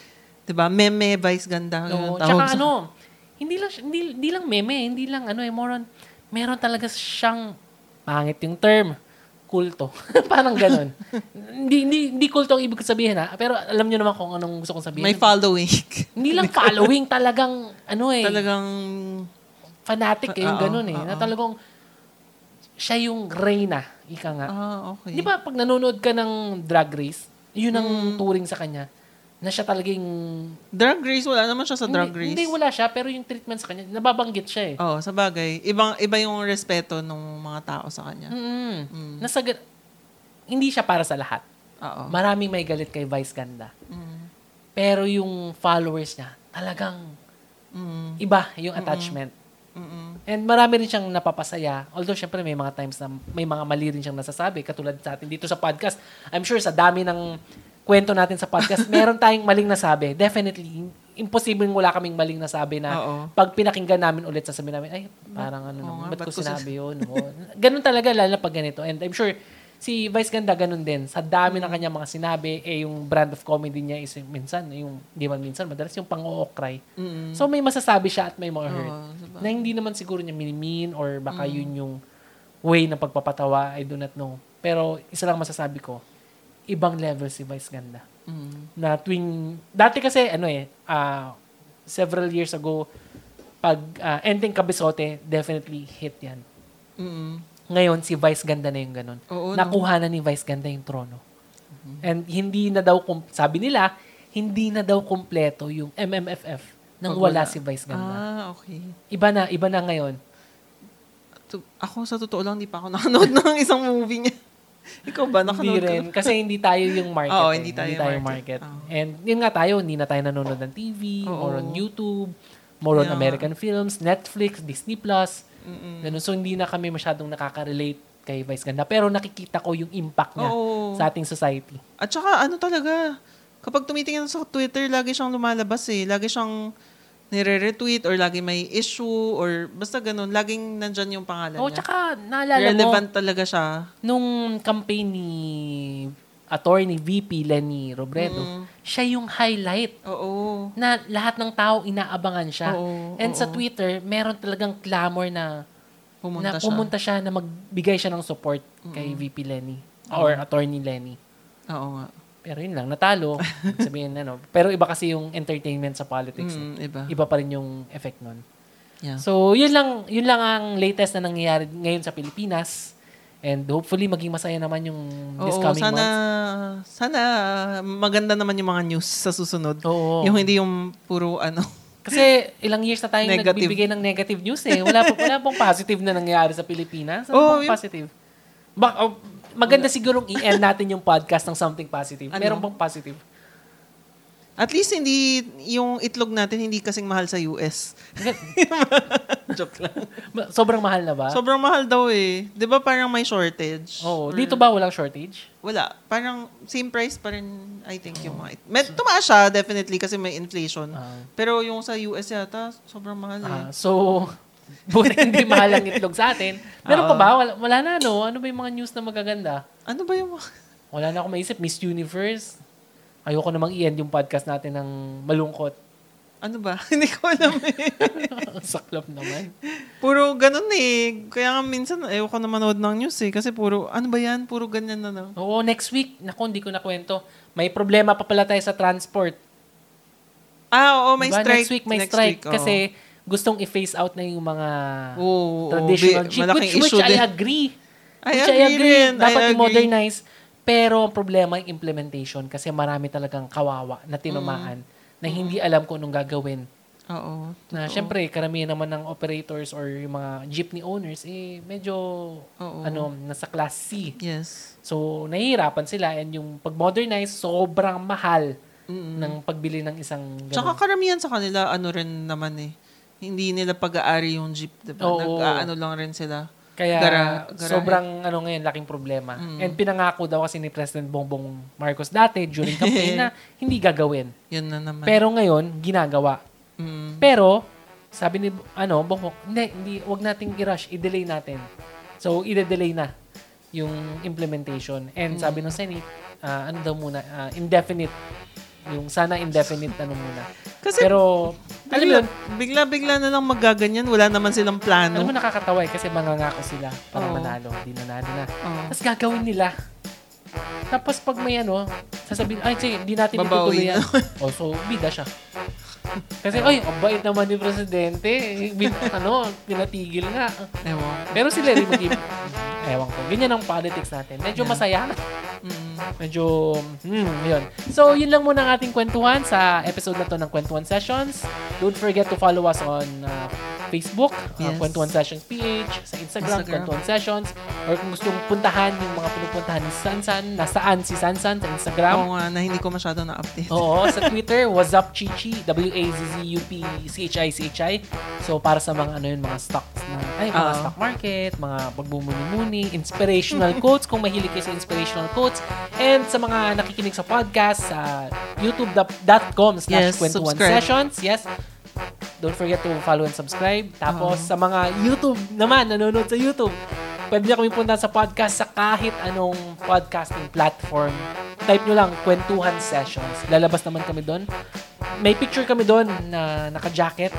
'di 0.47 0.53
ba? 0.55 0.65
Meme 0.71 1.19
Vice 1.19 1.45
Ganda. 1.45 1.85
Oo, 1.93 2.17
tsaka 2.17 2.43
sa- 2.47 2.55
ano, 2.57 2.89
hindi 3.37 3.61
lang 3.61 3.71
hindi, 3.83 3.99
hindi 4.17 4.29
lang 4.33 4.45
meme, 4.49 4.75
hindi 4.87 5.05
lang 5.05 5.29
ano 5.29 5.45
eh, 5.45 5.51
more 5.53 5.77
on, 5.77 5.83
meron 6.33 6.57
talaga 6.57 6.89
siyang 6.89 7.53
pangit 8.01 8.39
yung 8.41 8.55
term, 8.57 8.95
kulto. 9.47 9.89
Parang 10.31 10.53
ganun. 10.53 10.91
hindi, 11.49 11.87
hindi, 11.87 11.99
hindi 12.11 12.27
kulto 12.27 12.53
ang 12.53 12.61
ibig 12.61 12.83
sabihin 12.83 13.15
ha, 13.15 13.31
pero 13.33 13.55
alam 13.55 13.87
niyo 13.87 13.97
naman 13.97 14.13
kung 14.13 14.35
anong 14.35 14.61
gusto 14.61 14.75
kong 14.75 14.85
sabihin. 14.85 15.03
May 15.03 15.15
following. 15.15 15.71
hindi 16.13 16.35
lang 16.35 16.51
following, 16.59 17.07
talagang 17.07 17.71
ano 17.87 18.05
eh, 18.11 18.21
talagang 18.21 18.65
fanatic 19.81 20.35
eh, 20.35 20.43
yung 20.43 20.59
Oo, 20.59 20.63
ganun 20.67 20.87
eh. 20.87 20.99
Na 20.99 21.15
oo. 21.15 21.19
talagang 21.19 21.51
siya 22.75 23.09
yung 23.09 23.25
reyna, 23.25 23.81
ika 24.05 24.29
nga. 24.35 24.47
ah, 24.47 24.79
okay. 24.93 25.15
Di 25.15 25.23
ba 25.23 25.39
pag 25.39 25.55
nanonood 25.55 25.97
ka 25.97 26.11
ng 26.11 26.61
drag 26.61 26.91
race, 26.93 27.25
yun 27.57 27.73
ang 27.73 27.87
Mm. 27.87 28.17
turing 28.19 28.45
sa 28.45 28.53
kanya, 28.53 28.85
na 29.37 29.53
siya 29.53 29.61
talagang 29.61 30.01
Drag 30.73 30.97
race 31.05 31.29
wala 31.29 31.45
naman 31.45 31.61
siya 31.61 31.77
sa 31.77 31.85
drag 31.85 32.09
hindi, 32.09 32.17
race. 32.17 32.31
Hindi, 32.33 32.45
wala 32.49 32.67
siya, 32.73 32.89
pero 32.89 33.05
yung 33.05 33.21
treatment 33.21 33.61
sa 33.61 33.69
kanya, 33.69 33.85
nababanggit 33.85 34.49
siya 34.49 34.63
eh. 34.73 34.75
Oh, 34.81 34.97
sa 34.97 35.13
bagay. 35.13 35.61
Ibang 35.61 36.01
iba 36.01 36.17
yung 36.17 36.41
respeto 36.41 37.05
ng 37.05 37.21
mga 37.45 37.61
tao 37.61 37.85
sa 37.93 38.09
kanya. 38.09 38.33
Mm. 38.33 38.77
Mm. 38.89 39.15
Nasa, 39.21 39.45
hindi 40.49 40.67
siya 40.73 40.81
para 40.81 41.05
sa 41.05 41.13
lahat. 41.13 41.45
Oo. 41.77 42.09
Maraming 42.09 42.49
may 42.49 42.65
galit 42.65 42.89
kay 42.89 43.05
Vice 43.05 43.29
Ganda. 43.29 43.69
Mm. 43.85 44.25
Pero 44.73 45.05
yung 45.05 45.53
followers 45.53 46.17
niya, 46.17 46.33
talagang 46.49 46.97
Mm. 47.77 48.17
iba 48.17 48.41
yung 48.57 48.73
attachment. 48.73 49.29
Mm-mm. 49.77 50.17
And 50.25 50.41
marami 50.49 50.81
rin 50.81 50.89
siyang 50.89 51.05
napapasaya. 51.13 51.85
Although, 51.93 52.17
syempre, 52.17 52.41
may 52.41 52.57
mga 52.57 52.73
times 52.73 52.97
na 52.97 53.13
may 53.37 53.45
mga 53.45 53.61
mali 53.61 53.93
rin 53.93 54.01
siyang 54.01 54.17
nasasabi. 54.17 54.65
Katulad 54.65 54.97
sa 54.97 55.13
atin 55.13 55.29
dito 55.29 55.45
sa 55.45 55.53
podcast. 55.53 56.01
I'm 56.33 56.41
sure 56.41 56.57
sa 56.57 56.73
dami 56.73 57.05
ng 57.05 57.37
kwento 57.87 58.11
natin 58.11 58.35
sa 58.35 58.45
podcast, 58.45 58.83
meron 58.91 59.15
tayong 59.15 59.47
maling 59.47 59.65
nasabi. 59.65 60.11
Definitely. 60.11 60.91
Imposibleng 61.15 61.71
wala 61.71 61.89
kaming 61.89 62.13
maling 62.13 62.37
nasabi 62.37 62.77
na 62.77 62.91
Oo. 62.99 63.15
pag 63.31 63.55
pinakinggan 63.55 63.97
namin 63.97 64.27
ulit, 64.27 64.43
sasabihin 64.43 64.77
namin, 64.77 64.89
ay, 64.91 65.03
parang 65.31 65.65
ano, 65.65 65.79
Oo 65.79 65.87
naman, 65.87 65.97
nga, 65.97 66.09
ba't 66.11 66.19
ba't 66.19 66.27
ko 66.27 66.35
ko 66.35 66.39
sinabi 66.43 66.71
yun? 66.75 66.95
Oo. 67.07 67.25
ganun 67.63 67.81
talaga, 67.81 68.11
lalo 68.11 68.29
na 68.29 68.37
pag 68.37 68.53
ganito. 68.53 68.83
And 68.83 68.99
I'm 68.99 69.15
sure, 69.15 69.31
si 69.77 70.09
Vice 70.09 70.29
Ganda 70.29 70.53
ganun 70.53 70.81
din. 70.81 71.05
Sa 71.05 71.21
dami 71.21 71.57
ng 71.57 71.69
kanyang 71.69 71.95
mga 71.95 72.07
sinabi, 72.11 72.61
eh, 72.61 72.81
yung 72.81 73.05
brand 73.05 73.31
of 73.31 73.41
comedy 73.41 73.79
niya 73.79 73.97
is 73.97 74.13
yung 74.13 74.29
minsan, 74.29 74.67
yung, 74.69 74.99
di 75.09 75.25
man 75.25 75.39
minsan, 75.39 75.65
madalas 75.65 75.93
yung 75.95 76.05
pang-ookray. 76.05 76.81
Mm-mm. 76.93 77.33
So, 77.33 77.45
may 77.45 77.61
masasabi 77.61 78.09
siya 78.09 78.29
at 78.29 78.35
may 78.35 78.49
mga 78.49 78.67
hurt 78.67 78.91
Oo, 78.91 79.39
na 79.39 79.47
hindi 79.47 79.73
naman 79.73 79.93
siguro 79.93 80.21
niya 80.21 80.33
minimin 80.33 80.93
or 80.93 81.17
baka 81.17 81.45
Mm. 81.45 81.53
yun 81.55 81.69
yung 81.77 81.93
way 82.59 82.85
ng 82.85 82.97
pagpapatawa, 82.97 83.73
I 83.73 83.85
do 83.85 83.95
not 83.95 84.13
know. 84.13 84.37
Pero 84.59 84.97
isa 85.07 85.29
lang 85.29 85.37
masasabi 85.37 85.77
ko, 85.77 86.01
ibang 86.67 86.99
level 86.99 87.31
si 87.31 87.47
Vice 87.47 87.71
Ganda. 87.71 88.03
Mm. 88.27 88.75
Na 88.75 88.99
tuwing, 88.99 89.55
dati 89.71 90.03
kasi 90.03 90.27
ano 90.27 90.45
eh, 90.45 90.67
ah, 90.83 91.31
several 91.87 92.27
years 92.27 92.51
ago, 92.51 92.85
pag 93.57 93.79
uh, 93.97 94.19
ending 94.21 94.53
kabisote, 94.53 95.17
definitely 95.23 95.87
hit 95.87 96.13
yan. 96.21 96.39
Mm-mm. 96.99 97.39
Ngayon, 97.67 97.99
si 98.03 98.13
Vice 98.15 98.43
Ganda 98.43 98.71
na 98.71 98.79
yung 98.79 98.95
ganun. 98.95 99.19
Oo, 99.31 99.51
no? 99.51 99.57
Nakuha 99.57 99.99
na 99.99 100.07
ni 100.07 100.19
Vice 100.19 100.43
Ganda 100.45 100.67
yung 100.69 100.83
trono. 100.83 101.17
And 102.03 102.27
hindi 102.27 102.67
na 102.67 102.83
daw, 102.83 102.99
sabi 103.31 103.63
nila, 103.63 103.95
hindi 104.35 104.69
na 104.69 104.83
daw 104.83 104.99
kumpleto 104.99 105.71
yung 105.71 105.91
MMFF 105.95 106.75
nang 106.99 107.15
Pag 107.15 107.21
wala 107.21 107.41
wala. 107.43 107.51
si 107.51 107.57
Vice 107.63 107.85
Ganda. 107.87 108.11
Ah, 108.11 108.43
okay. 108.51 108.81
Iba 109.07 109.29
na, 109.31 109.47
iba 109.47 109.67
na 109.71 109.79
ngayon. 109.83 110.15
To- 111.47 111.63
ako 111.79 112.03
sa 112.03 112.19
totoo 112.19 112.43
lang, 112.43 112.59
hindi 112.59 112.67
pa 112.67 112.83
ako 112.83 112.91
nakanood 112.91 113.31
ng 113.39 113.55
isang 113.55 113.81
movie 113.87 114.27
niya. 114.27 114.35
Ikaw 115.05 115.23
ba? 115.27 115.39
Hindi 115.41 115.49
Nakanood 115.51 115.83
ka 115.83 115.91
rin. 115.91 116.03
Kasi 116.11 116.31
hindi 116.37 116.57
tayo 116.57 116.85
yung 116.85 117.09
market. 117.11 117.37
Oo, 117.37 117.49
eh. 117.51 117.55
hindi 117.59 117.71
tayo 117.71 117.91
market. 117.93 118.23
market. 118.23 118.59
Oo. 118.63 118.79
And 118.87 119.09
yun 119.23 119.39
nga 119.41 119.51
tayo, 119.53 119.73
hindi 119.79 119.95
na 119.95 120.05
tayo 120.05 120.21
nanonood 120.23 120.59
ng 120.59 120.73
TV, 120.73 121.25
Oo. 121.25 121.35
more 121.35 121.55
on 121.59 121.67
YouTube, 121.71 122.29
more 122.79 122.97
on 123.01 123.09
Yeah. 123.09 123.17
American 123.17 123.53
films, 123.53 123.99
Netflix, 123.99 124.61
Disney+. 124.61 124.95
Plus. 124.97 125.47
Ganun. 126.01 126.23
So 126.23 126.31
hindi 126.31 126.55
na 126.55 126.63
kami 126.63 126.87
masyadong 126.87 127.27
nakaka-relate 127.27 127.99
kay 128.23 128.43
Vice 128.43 128.63
Ganda. 128.63 128.83
Pero 128.83 129.07
nakikita 129.07 129.59
ko 129.59 129.71
yung 129.71 129.91
impact 129.91 130.35
niya 130.35 130.51
Oo. 130.51 130.95
sa 130.95 131.07
ating 131.07 131.23
society. 131.23 131.75
At 131.95 132.11
saka 132.11 132.43
ano 132.43 132.59
talaga, 132.59 133.15
kapag 133.63 133.87
tumitingin 133.87 134.27
sa 134.27 134.43
Twitter, 134.43 134.87
lagi 134.87 135.11
siyang 135.11 135.31
lumalabas 135.31 135.83
eh. 135.91 136.03
Lagi 136.03 136.27
siyang 136.27 136.71
nire-retweet 137.27 138.03
or 138.03 138.15
lagi 138.15 138.39
may 138.39 138.65
issue 138.67 139.05
or 139.33 139.67
basta 139.67 139.99
ganun. 139.99 140.29
Laging 140.29 140.77
nandyan 140.77 141.11
yung 141.13 141.25
pangalan 141.25 141.59
Oh, 141.59 141.67
niya. 141.67 141.79
tsaka 141.79 141.95
naalala 142.17 142.63
mo, 142.63 142.71
Relevant 142.71 143.07
talaga 143.11 143.43
siya. 143.43 143.65
nung 143.99 144.27
campaign 144.59 145.07
ni 145.07 145.29
attorney 146.47 146.95
VP 146.95 147.43
Lenny 147.43 147.91
Robredo, 147.91 148.39
Mm. 148.39 148.63
siya 148.79 149.03
yung 149.09 149.27
highlight 149.27 149.99
Oo. 150.07 150.71
na 150.73 150.95
lahat 151.05 151.35
ng 151.35 151.51
tao 151.51 151.83
inaabangan 151.83 152.47
siya. 152.47 152.71
Oo, 152.71 153.19
And 153.19 153.35
sa 153.35 153.43
oo. 153.43 153.51
Twitter, 153.51 153.99
meron 153.99 154.35
talagang 154.35 154.79
clamor 154.79 155.27
na 155.27 155.67
Pumunta 156.17 156.47
na 156.47 156.55
siya. 156.55 156.63
pumunta 156.63 156.97
siya 156.97 157.15
na 157.19 157.29
magbigay 157.29 157.99
siya 157.99 158.09
ng 158.09 158.23
support 158.23 158.63
kay 158.89 159.11
VP 159.13 159.43
Lenny 159.43 159.77
or 160.09 160.31
attorney 160.33 160.79
Lenny. 160.79 161.19
Oo 161.67 161.87
nga. 161.93 162.05
Pero 162.47 162.63
yun 162.63 162.71
lang, 162.71 162.87
natalo. 162.87 163.35
Sabihin 163.75 164.15
ano. 164.15 164.39
Pero 164.55 164.71
iba 164.71 164.87
kasi 164.87 165.11
yung 165.11 165.35
entertainment 165.35 165.99
sa 165.99 166.07
politics. 166.07 166.55
eh. 166.55 166.63
Mm, 166.63 166.75
iba. 166.79 167.01
Iba 167.11 167.25
pa 167.27 167.35
rin 167.35 167.51
yung 167.51 167.83
effect 167.91 168.23
nun. 168.23 168.39
Yeah. 169.03 169.19
So, 169.19 169.51
yun 169.51 169.75
lang, 169.75 170.07
yun 170.07 170.23
lang 170.23 170.39
ang 170.39 170.65
latest 170.79 171.19
na 171.19 171.27
nangyayari 171.27 171.67
ngayon 171.67 172.01
sa 172.01 172.15
Pilipinas. 172.15 172.95
And 173.37 173.67
hopefully, 173.67 174.07
maging 174.07 174.31
masaya 174.31 174.57
naman 174.57 174.87
yung 174.87 174.97
this 175.37 175.59
Oo, 175.59 175.61
coming 175.61 175.83
sana, 175.83 176.01
months. 176.01 176.89
sana 176.89 177.19
maganda 177.83 178.33
naman 178.33 178.57
yung 178.57 178.71
mga 178.71 178.83
news 178.87 179.05
sa 179.05 179.29
susunod. 179.29 179.77
Oo. 179.85 180.25
Yung 180.25 180.33
hindi 180.33 180.57
yung 180.57 180.95
puro 181.05 181.37
ano. 181.37 181.61
Kasi 182.07 182.49
ilang 182.63 182.81
years 182.81 183.03
na 183.03 183.11
tayong 183.11 183.29
Negative. 183.29 183.51
nagbibigay 183.51 183.87
ng 183.91 183.99
negative 183.99 184.39
news 184.39 184.63
eh. 184.63 184.79
Wala, 184.79 185.03
po, 185.03 185.19
wala 185.19 185.43
pong 185.43 185.59
positive 185.59 185.99
na 185.99 186.15
nangyayari 186.15 186.55
sa 186.55 186.63
Pilipinas. 186.63 187.27
Ano 187.27 187.35
Oo, 187.35 187.47
pong 187.59 187.67
positive? 187.67 188.07
Bak, 188.73 188.93
oh, 188.95 189.19
maganda 189.57 189.89
sigurong 189.89 190.29
i-end 190.29 190.61
natin 190.61 190.85
yung 190.93 191.01
podcast 191.01 191.43
ng 191.49 191.57
something 191.57 191.89
positive. 191.89 192.29
Ano? 192.29 192.39
Meron 192.39 192.61
pong 192.61 192.77
positive. 192.77 193.17
At 194.57 194.73
least 194.73 194.89
hindi, 194.89 195.45
yung 195.69 196.01
itlog 196.01 196.33
natin 196.33 196.57
hindi 196.57 196.81
kasing 196.81 197.05
mahal 197.05 197.29
sa 197.29 197.37
US. 197.37 197.93
Joke 199.57 199.77
lang. 199.85 199.93
Sobrang 200.49 200.81
mahal 200.81 201.05
na 201.05 201.13
ba? 201.13 201.29
Sobrang 201.29 201.61
mahal 201.61 201.85
daw 201.85 202.09
eh. 202.09 202.49
Di 202.57 202.65
ba 202.65 202.81
parang 202.81 203.05
may 203.05 203.21
shortage? 203.21 204.01
Oo. 204.01 204.33
Or- 204.33 204.33
Dito 204.33 204.57
ba 204.57 204.73
walang 204.73 204.89
shortage? 204.89 205.45
Wala. 205.61 205.93
Parang 206.09 206.49
same 206.65 206.89
price 206.89 207.21
pa 207.21 207.37
rin, 207.37 207.45
I 207.85 208.01
think, 208.01 208.17
yung 208.25 208.33
mga... 208.41 208.57
it- 208.57 208.65
Med, 208.65 208.89
tumaas 208.97 209.29
siya, 209.29 209.53
definitely, 209.53 210.01
kasi 210.01 210.17
may 210.17 210.33
inflation. 210.33 210.89
Ah. 210.89 211.21
Pero 211.37 211.61
yung 211.61 211.85
sa 211.85 211.93
US 211.93 212.25
yata, 212.25 212.73
sobrang 212.89 213.13
mahal 213.13 213.45
eh. 213.45 213.45
Ah, 213.45 213.69
so, 213.69 214.25
buti 214.93 215.15
hindi 215.17 215.43
mahal 215.43 215.79
ang 215.79 215.85
itlog 215.87 216.15
sa 216.15 216.31
atin. 216.35 216.59
Meron 216.83 217.05
pa 217.11 217.15
ba? 217.15 217.27
Wala, 217.39 217.51
wala 217.59 217.77
na, 217.83 217.91
no? 217.99 218.23
Ano 218.23 218.39
ba 218.39 218.45
yung 218.47 218.59
mga 218.63 218.71
news 218.73 218.91
na 218.95 219.01
magaganda? 219.03 219.53
Ano 219.83 220.03
ba 220.03 220.13
yung... 220.15 220.35
Wala 220.87 221.11
na 221.11 221.19
ako 221.23 221.27
maisip. 221.27 221.57
Miss 221.59 221.79
Universe. 221.83 222.59
Ayoko 223.27 223.51
namang 223.51 223.75
i-end 223.75 223.99
yung 223.99 224.07
podcast 224.07 224.47
natin 224.47 224.79
ng 224.79 224.89
malungkot. 225.27 225.75
Ano 226.37 226.61
ba? 226.61 226.77
Hindi 226.93 227.09
ko 227.09 227.27
alam 227.27 227.57
eh. 227.65 227.91
Saklap 228.63 229.09
naman. 229.09 229.51
Puro 229.97 230.37
ganun 230.37 230.69
eh. 230.71 231.25
Kaya 231.33 231.57
nga 231.57 231.63
minsan, 231.65 231.99
ayoko 232.05 232.37
na 232.37 232.47
manood 232.47 232.77
ng 232.77 233.03
news 233.03 233.17
eh. 233.25 233.33
Kasi 233.33 233.49
puro, 233.49 233.89
ano 233.89 234.07
ba 234.07 234.21
yan? 234.21 234.45
Puro 234.45 234.69
ganyan 234.69 235.01
na 235.01 235.11
lang. 235.11 235.29
Oo, 235.33 235.65
next 235.65 235.89
week. 235.89 236.21
Naku, 236.21 236.47
hindi 236.47 236.61
ko 236.61 236.69
nakwento. 236.69 237.25
May 237.57 237.73
problema 237.73 238.13
pa 238.13 238.23
pala 238.23 238.45
tayo 238.45 238.61
sa 238.61 238.71
transport. 238.77 239.33
Ah, 240.69 241.09
oo, 241.09 241.17
may 241.17 241.31
Diba? 241.31 241.41
strike. 241.41 241.63
Next 241.63 241.73
week 241.73 241.85
may 241.87 241.99
Next 242.03 242.11
strike. 242.11 242.41
week, 242.43 242.47
oo. 242.47 242.53
kasi 242.53 242.75
gustong 243.27 243.59
i-phase 243.59 243.93
out 243.93 244.15
na 244.15 244.23
yung 244.23 244.39
mga 244.41 244.69
Oo, 245.19 245.27
oo, 245.67 245.69
traditional 245.69 246.25
bi- 246.25 246.31
jeep. 246.31 246.47
Which, 246.47 246.73
which 246.79 247.03
I 247.03 247.19
agree. 247.19 247.67
I 248.23 248.31
which 248.33 248.49
agree 248.49 248.77
rin. 248.79 249.11
I 249.15 249.21
Dapat 249.21 249.41
agree. 249.43 249.53
i-modernize. 249.53 250.17
Pero 250.63 251.03
ang 251.03 251.11
problema 251.11 251.59
yung 251.59 251.67
implementation 251.69 252.47
kasi 252.47 252.71
marami 252.71 253.07
talagang 253.07 253.47
kawawa 253.47 254.03
na 254.03 254.15
tinumaan 254.15 254.83
na 255.19 255.27
hindi 255.27 255.59
alam 255.59 255.83
kung 255.83 255.99
anong 255.99 256.15
gagawin. 256.17 256.63
Oo. 257.07 257.55
Na 257.71 257.87
syempre, 257.87 258.27
karamihan 258.27 258.67
naman 258.67 258.91
ng 258.91 259.07
operators 259.07 259.71
or 259.71 259.87
yung 259.87 260.19
mga 260.19 260.31
jeepney 260.51 260.83
owners, 260.83 261.23
eh, 261.23 261.63
medyo, 261.63 261.95
Oo. 262.43 262.79
ano, 262.83 263.15
nasa 263.15 263.47
class 263.47 263.79
C. 263.79 264.11
Yes. 264.19 264.75
So, 264.83 265.23
nahihirapan 265.25 265.87
sila 265.87 266.11
and 266.19 266.35
yung 266.35 266.59
pag-modernize, 266.59 267.31
sobrang 267.31 267.95
mahal 268.03 268.59
Mm-mm. 268.91 269.23
ng 269.23 269.33
pagbili 269.39 269.79
ng 269.87 269.95
isang 269.95 270.35
Tsaka 270.51 270.75
ganun. 270.75 270.79
karamihan 270.79 271.19
sa 271.19 271.31
kanila, 271.31 271.71
ano 271.71 271.87
rin 271.95 272.27
naman 272.27 272.59
eh. 272.59 272.71
Hindi 273.17 273.53
nila 273.53 273.73
pag-aari 273.73 274.37
yung 274.37 274.53
jeep, 274.53 274.73
diba? 274.85 275.01
Oo. 275.05 275.41
Nag-ano 275.41 275.73
lang 275.73 275.93
rin 275.97 276.13
sila. 276.13 276.49
Kaya 276.77 277.01
gara- 277.01 277.49
garahe. 277.49 277.73
sobrang 277.73 278.21
ano 278.21 278.37
ngayon, 278.45 278.61
laking 278.61 278.85
problema. 278.85 279.33
Mm. 279.33 279.59
And 279.65 279.71
pinangako 279.73 280.29
daw 280.29 280.45
kasi 280.45 280.61
ni 280.61 280.69
President 280.69 281.09
Bongbong 281.09 281.57
Marcos 281.73 282.13
dati 282.13 282.45
during 282.45 282.77
campaign 282.77 283.17
na 283.25 283.33
hindi 283.57 283.81
gagawin. 283.81 284.29
Yun 284.53 284.69
na 284.69 284.77
naman. 284.77 285.01
Pero 285.01 285.25
ngayon, 285.33 285.81
ginagawa. 285.81 286.37
Mm. 286.77 287.17
Pero, 287.17 287.65
sabi 288.13 288.37
ni, 288.45 288.49
ano, 288.77 289.01
Bongbong, 289.01 289.33
hindi, 289.49 289.73
hindi, 289.73 289.93
wag 290.05 290.21
nating 290.21 290.53
i-rush, 290.61 290.93
i-delay 290.93 291.25
natin. 291.25 291.57
So, 292.21 292.45
i-delay 292.45 292.93
na 292.93 293.09
yung 293.73 294.21
implementation. 294.21 295.09
And 295.17 295.41
sabi 295.41 295.65
ng 295.65 295.73
Senate, 295.73 296.05
ah, 296.45 296.69
ano 296.69 296.79
daw 296.85 296.93
muna, 296.93 297.19
ah, 297.33 297.49
indefinite. 297.57 298.13
Yung 298.93 299.11
sana 299.11 299.35
indefinite 299.35 299.97
ano 299.99 300.15
muna. 300.15 300.47
Kasi 300.79 301.03
Pero, 301.03 301.51
alam 301.87 302.05
mo 302.07 302.13
yun, 302.19 302.25
bigla-bigla 302.59 303.15
na 303.19 303.29
lang 303.31 303.43
magaganyan. 303.43 304.05
Wala 304.07 304.27
naman 304.27 304.51
silang 304.51 304.79
plano. 304.79 305.23
alam 305.23 305.29
mo 305.29 305.35
nakakatawa 305.35 305.79
eh, 305.83 305.89
kasi 305.91 306.11
mangangako 306.11 306.61
sila 306.63 306.91
para 307.11 307.25
Oo. 307.27 307.35
manalo. 307.39 307.69
Di 307.83 307.91
nanalo 307.95 308.29
na. 308.35 308.45
Oo. 308.45 308.81
Tapos 308.91 309.01
gagawin 309.03 309.43
nila. 309.43 309.71
Tapos 310.87 311.19
pag 311.19 311.37
may 311.43 311.59
ano, 311.59 311.83
sasabihin, 312.27 312.63
ay, 312.63 312.79
sige, 312.79 313.03
di 313.03 313.13
natin 313.15 313.43
itutuloy 313.43 313.83
Babawi 313.83 313.91
yan. 313.91 313.99
oh, 314.43 314.51
so, 314.51 314.71
bida 314.87 315.11
siya. 315.11 315.27
Kasi, 316.39 316.63
ay, 316.63 316.79
ang 316.79 316.97
bait 317.03 317.19
naman 317.19 317.45
ni 317.51 317.59
Presidente. 317.59 318.31
Bin, 318.71 318.91
ano, 319.11 319.43
pinatigil 319.67 320.23
nga. 320.31 320.47
Ewan. 320.87 321.23
Pero 321.35 321.47
sila 321.51 321.75
rin 321.75 321.87
mag 321.87 321.99
Ewan 322.87 323.07
ko. 323.07 323.19
Ganyan 323.27 323.51
ang 323.51 323.63
politics 323.63 324.09
natin. 324.09 324.39
Medyo 324.39 324.63
Yeah. 324.63 324.71
masaya. 324.71 325.01
Mm. 325.57 325.97
Medyo, 326.21 326.45
hmm, 327.01 327.49
yun. 327.49 327.63
So, 327.89 328.13
yun 328.13 328.29
lang 328.29 328.45
muna 328.45 328.61
ang 328.61 328.69
ating 328.77 328.93
kwentuhan 328.93 329.41
sa 329.41 329.81
episode 329.81 330.13
na 330.13 330.29
to 330.29 330.37
ng 330.37 330.53
Kwentuhan 330.53 330.85
Sessions. 330.85 331.41
Don't 331.81 331.97
forget 331.97 332.29
to 332.29 332.37
follow 332.37 332.69
us 332.69 332.77
on 332.85 333.25
uh, 333.25 333.49
Facebook, 333.87 334.31
uh, 334.31 334.59
Yes. 334.59 334.75
Kwentuhan 334.77 335.07
Sessions 335.07 335.41
PH, 335.43 335.91
sa 336.03 336.15
Instagram, 336.17 336.57
Instagram. 336.59 336.83
Kwentuhan 336.83 337.01
Sessions, 337.03 337.47
or 337.85 337.93
kung 337.95 338.09
gusto 338.09 338.27
mong 338.27 338.45
puntahan 338.47 338.91
yung 338.93 339.13
mga 339.15 339.27
pinupuntahan 339.31 339.79
ni 339.79 339.91
Sansan, 339.95 340.43
nasaan 340.53 340.97
si 341.01 341.13
Sansan 341.13 341.55
sa 341.57 341.67
Instagram. 341.67 342.15
Oo 342.19 342.33
nga, 342.33 342.47
na 342.47 342.59
hindi 342.59 342.77
ko 342.77 342.87
masyado 342.87 343.21
na-update. 343.21 343.69
Oo, 343.69 344.03
sa 344.07 344.27
Twitter, 344.27 344.67
what's 344.67 344.91
up 344.91 345.11
Chichi, 345.11 345.61
W-A-Z-Z-U-P-C-H-I-C-H-I. 345.65 347.93
So, 348.43 348.57
para 348.57 348.79
sa 348.79 348.91
mga 348.91 349.15
ano 349.15 349.25
yun, 349.27 349.39
mga 349.39 349.57
stocks 349.59 350.01
na, 350.03 350.15
ay, 350.37 350.47
mga 350.49 350.69
Oo. 350.69 350.79
stock 350.81 350.95
market, 350.97 351.49
mga 351.57 351.77
pagbumuni-muni, 351.95 352.91
inspirational 352.91 353.71
quotes, 353.83 354.05
kung 354.05 354.19
mahilig 354.19 354.49
kayo 354.51 354.63
sa 354.63 354.71
inspirational 354.71 355.27
quotes, 355.31 355.59
and 355.97 356.23
sa 356.27 356.37
mga 356.37 356.77
nakikinig 356.77 357.11
sa 357.11 357.21
podcast, 357.21 357.87
sa 357.87 358.27
youtube.com 358.59 359.79
slash 359.79 360.13
Yes, 360.13 360.17
kwentuhan 360.17 360.55
sessions. 360.55 361.13
Yes. 361.19 361.43
Don't 362.37 362.53
forget 362.53 362.77
to 362.85 362.93
follow 363.01 363.25
and 363.25 363.33
subscribe. 363.33 363.89
Tapos, 363.97 364.37
sa 364.37 364.53
mga 364.53 364.93
YouTube 365.01 365.39
naman, 365.57 365.89
nanonood 365.89 366.29
sa 366.29 366.37
YouTube, 366.37 366.73
pwede 367.33 367.49
niyo 367.49 367.57
kami 367.57 367.73
punta 367.73 367.97
sa 367.97 368.13
podcast 368.13 368.61
sa 368.61 368.69
kahit 368.69 369.13
anong 369.25 369.57
podcasting 369.81 370.45
platform. 370.53 371.09
Type 371.65 371.81
nyo 371.89 371.95
lang, 371.97 372.11
Kwentuhan 372.21 372.77
Sessions. 372.77 373.49
Lalabas 373.49 373.81
naman 373.81 374.05
kami 374.05 374.21
doon. 374.21 374.45
May 375.19 375.33
picture 375.33 375.65
kami 375.65 375.81
doon 375.81 376.05
na 376.29 376.69
naka-jacket. 376.69 377.33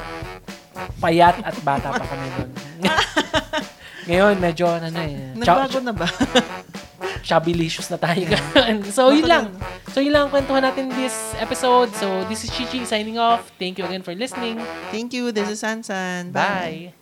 Payat 0.99 1.47
at 1.47 1.55
bata 1.63 1.95
pa 1.95 2.05
kami 2.05 2.27
doon. 2.35 2.51
Ngayon, 4.09 4.35
medyo 4.41 4.65
ano 4.65 4.89
eh. 4.89 5.37
Nagbago 5.37 5.79
na 5.85 5.93
ba? 5.93 6.09
Chubby-licious 7.29 7.93
na 7.93 8.01
tayo. 8.01 8.25
so, 8.97 9.13
yun 9.13 9.29
lang. 9.29 9.53
So, 9.93 10.01
yun 10.01 10.17
lang 10.17 10.29
ang 10.29 10.33
kwentuhan 10.33 10.65
natin 10.65 10.89
this 10.97 11.37
episode. 11.37 11.93
So, 11.93 12.25
this 12.25 12.41
is 12.41 12.49
Chichi 12.49 12.89
signing 12.89 13.21
off. 13.21 13.53
Thank 13.61 13.77
you 13.77 13.85
again 13.85 14.01
for 14.01 14.17
listening. 14.17 14.57
Thank 14.89 15.13
you. 15.13 15.29
This 15.29 15.53
is 15.53 15.61
Sansan. 15.61 16.33
Bye. 16.33 16.98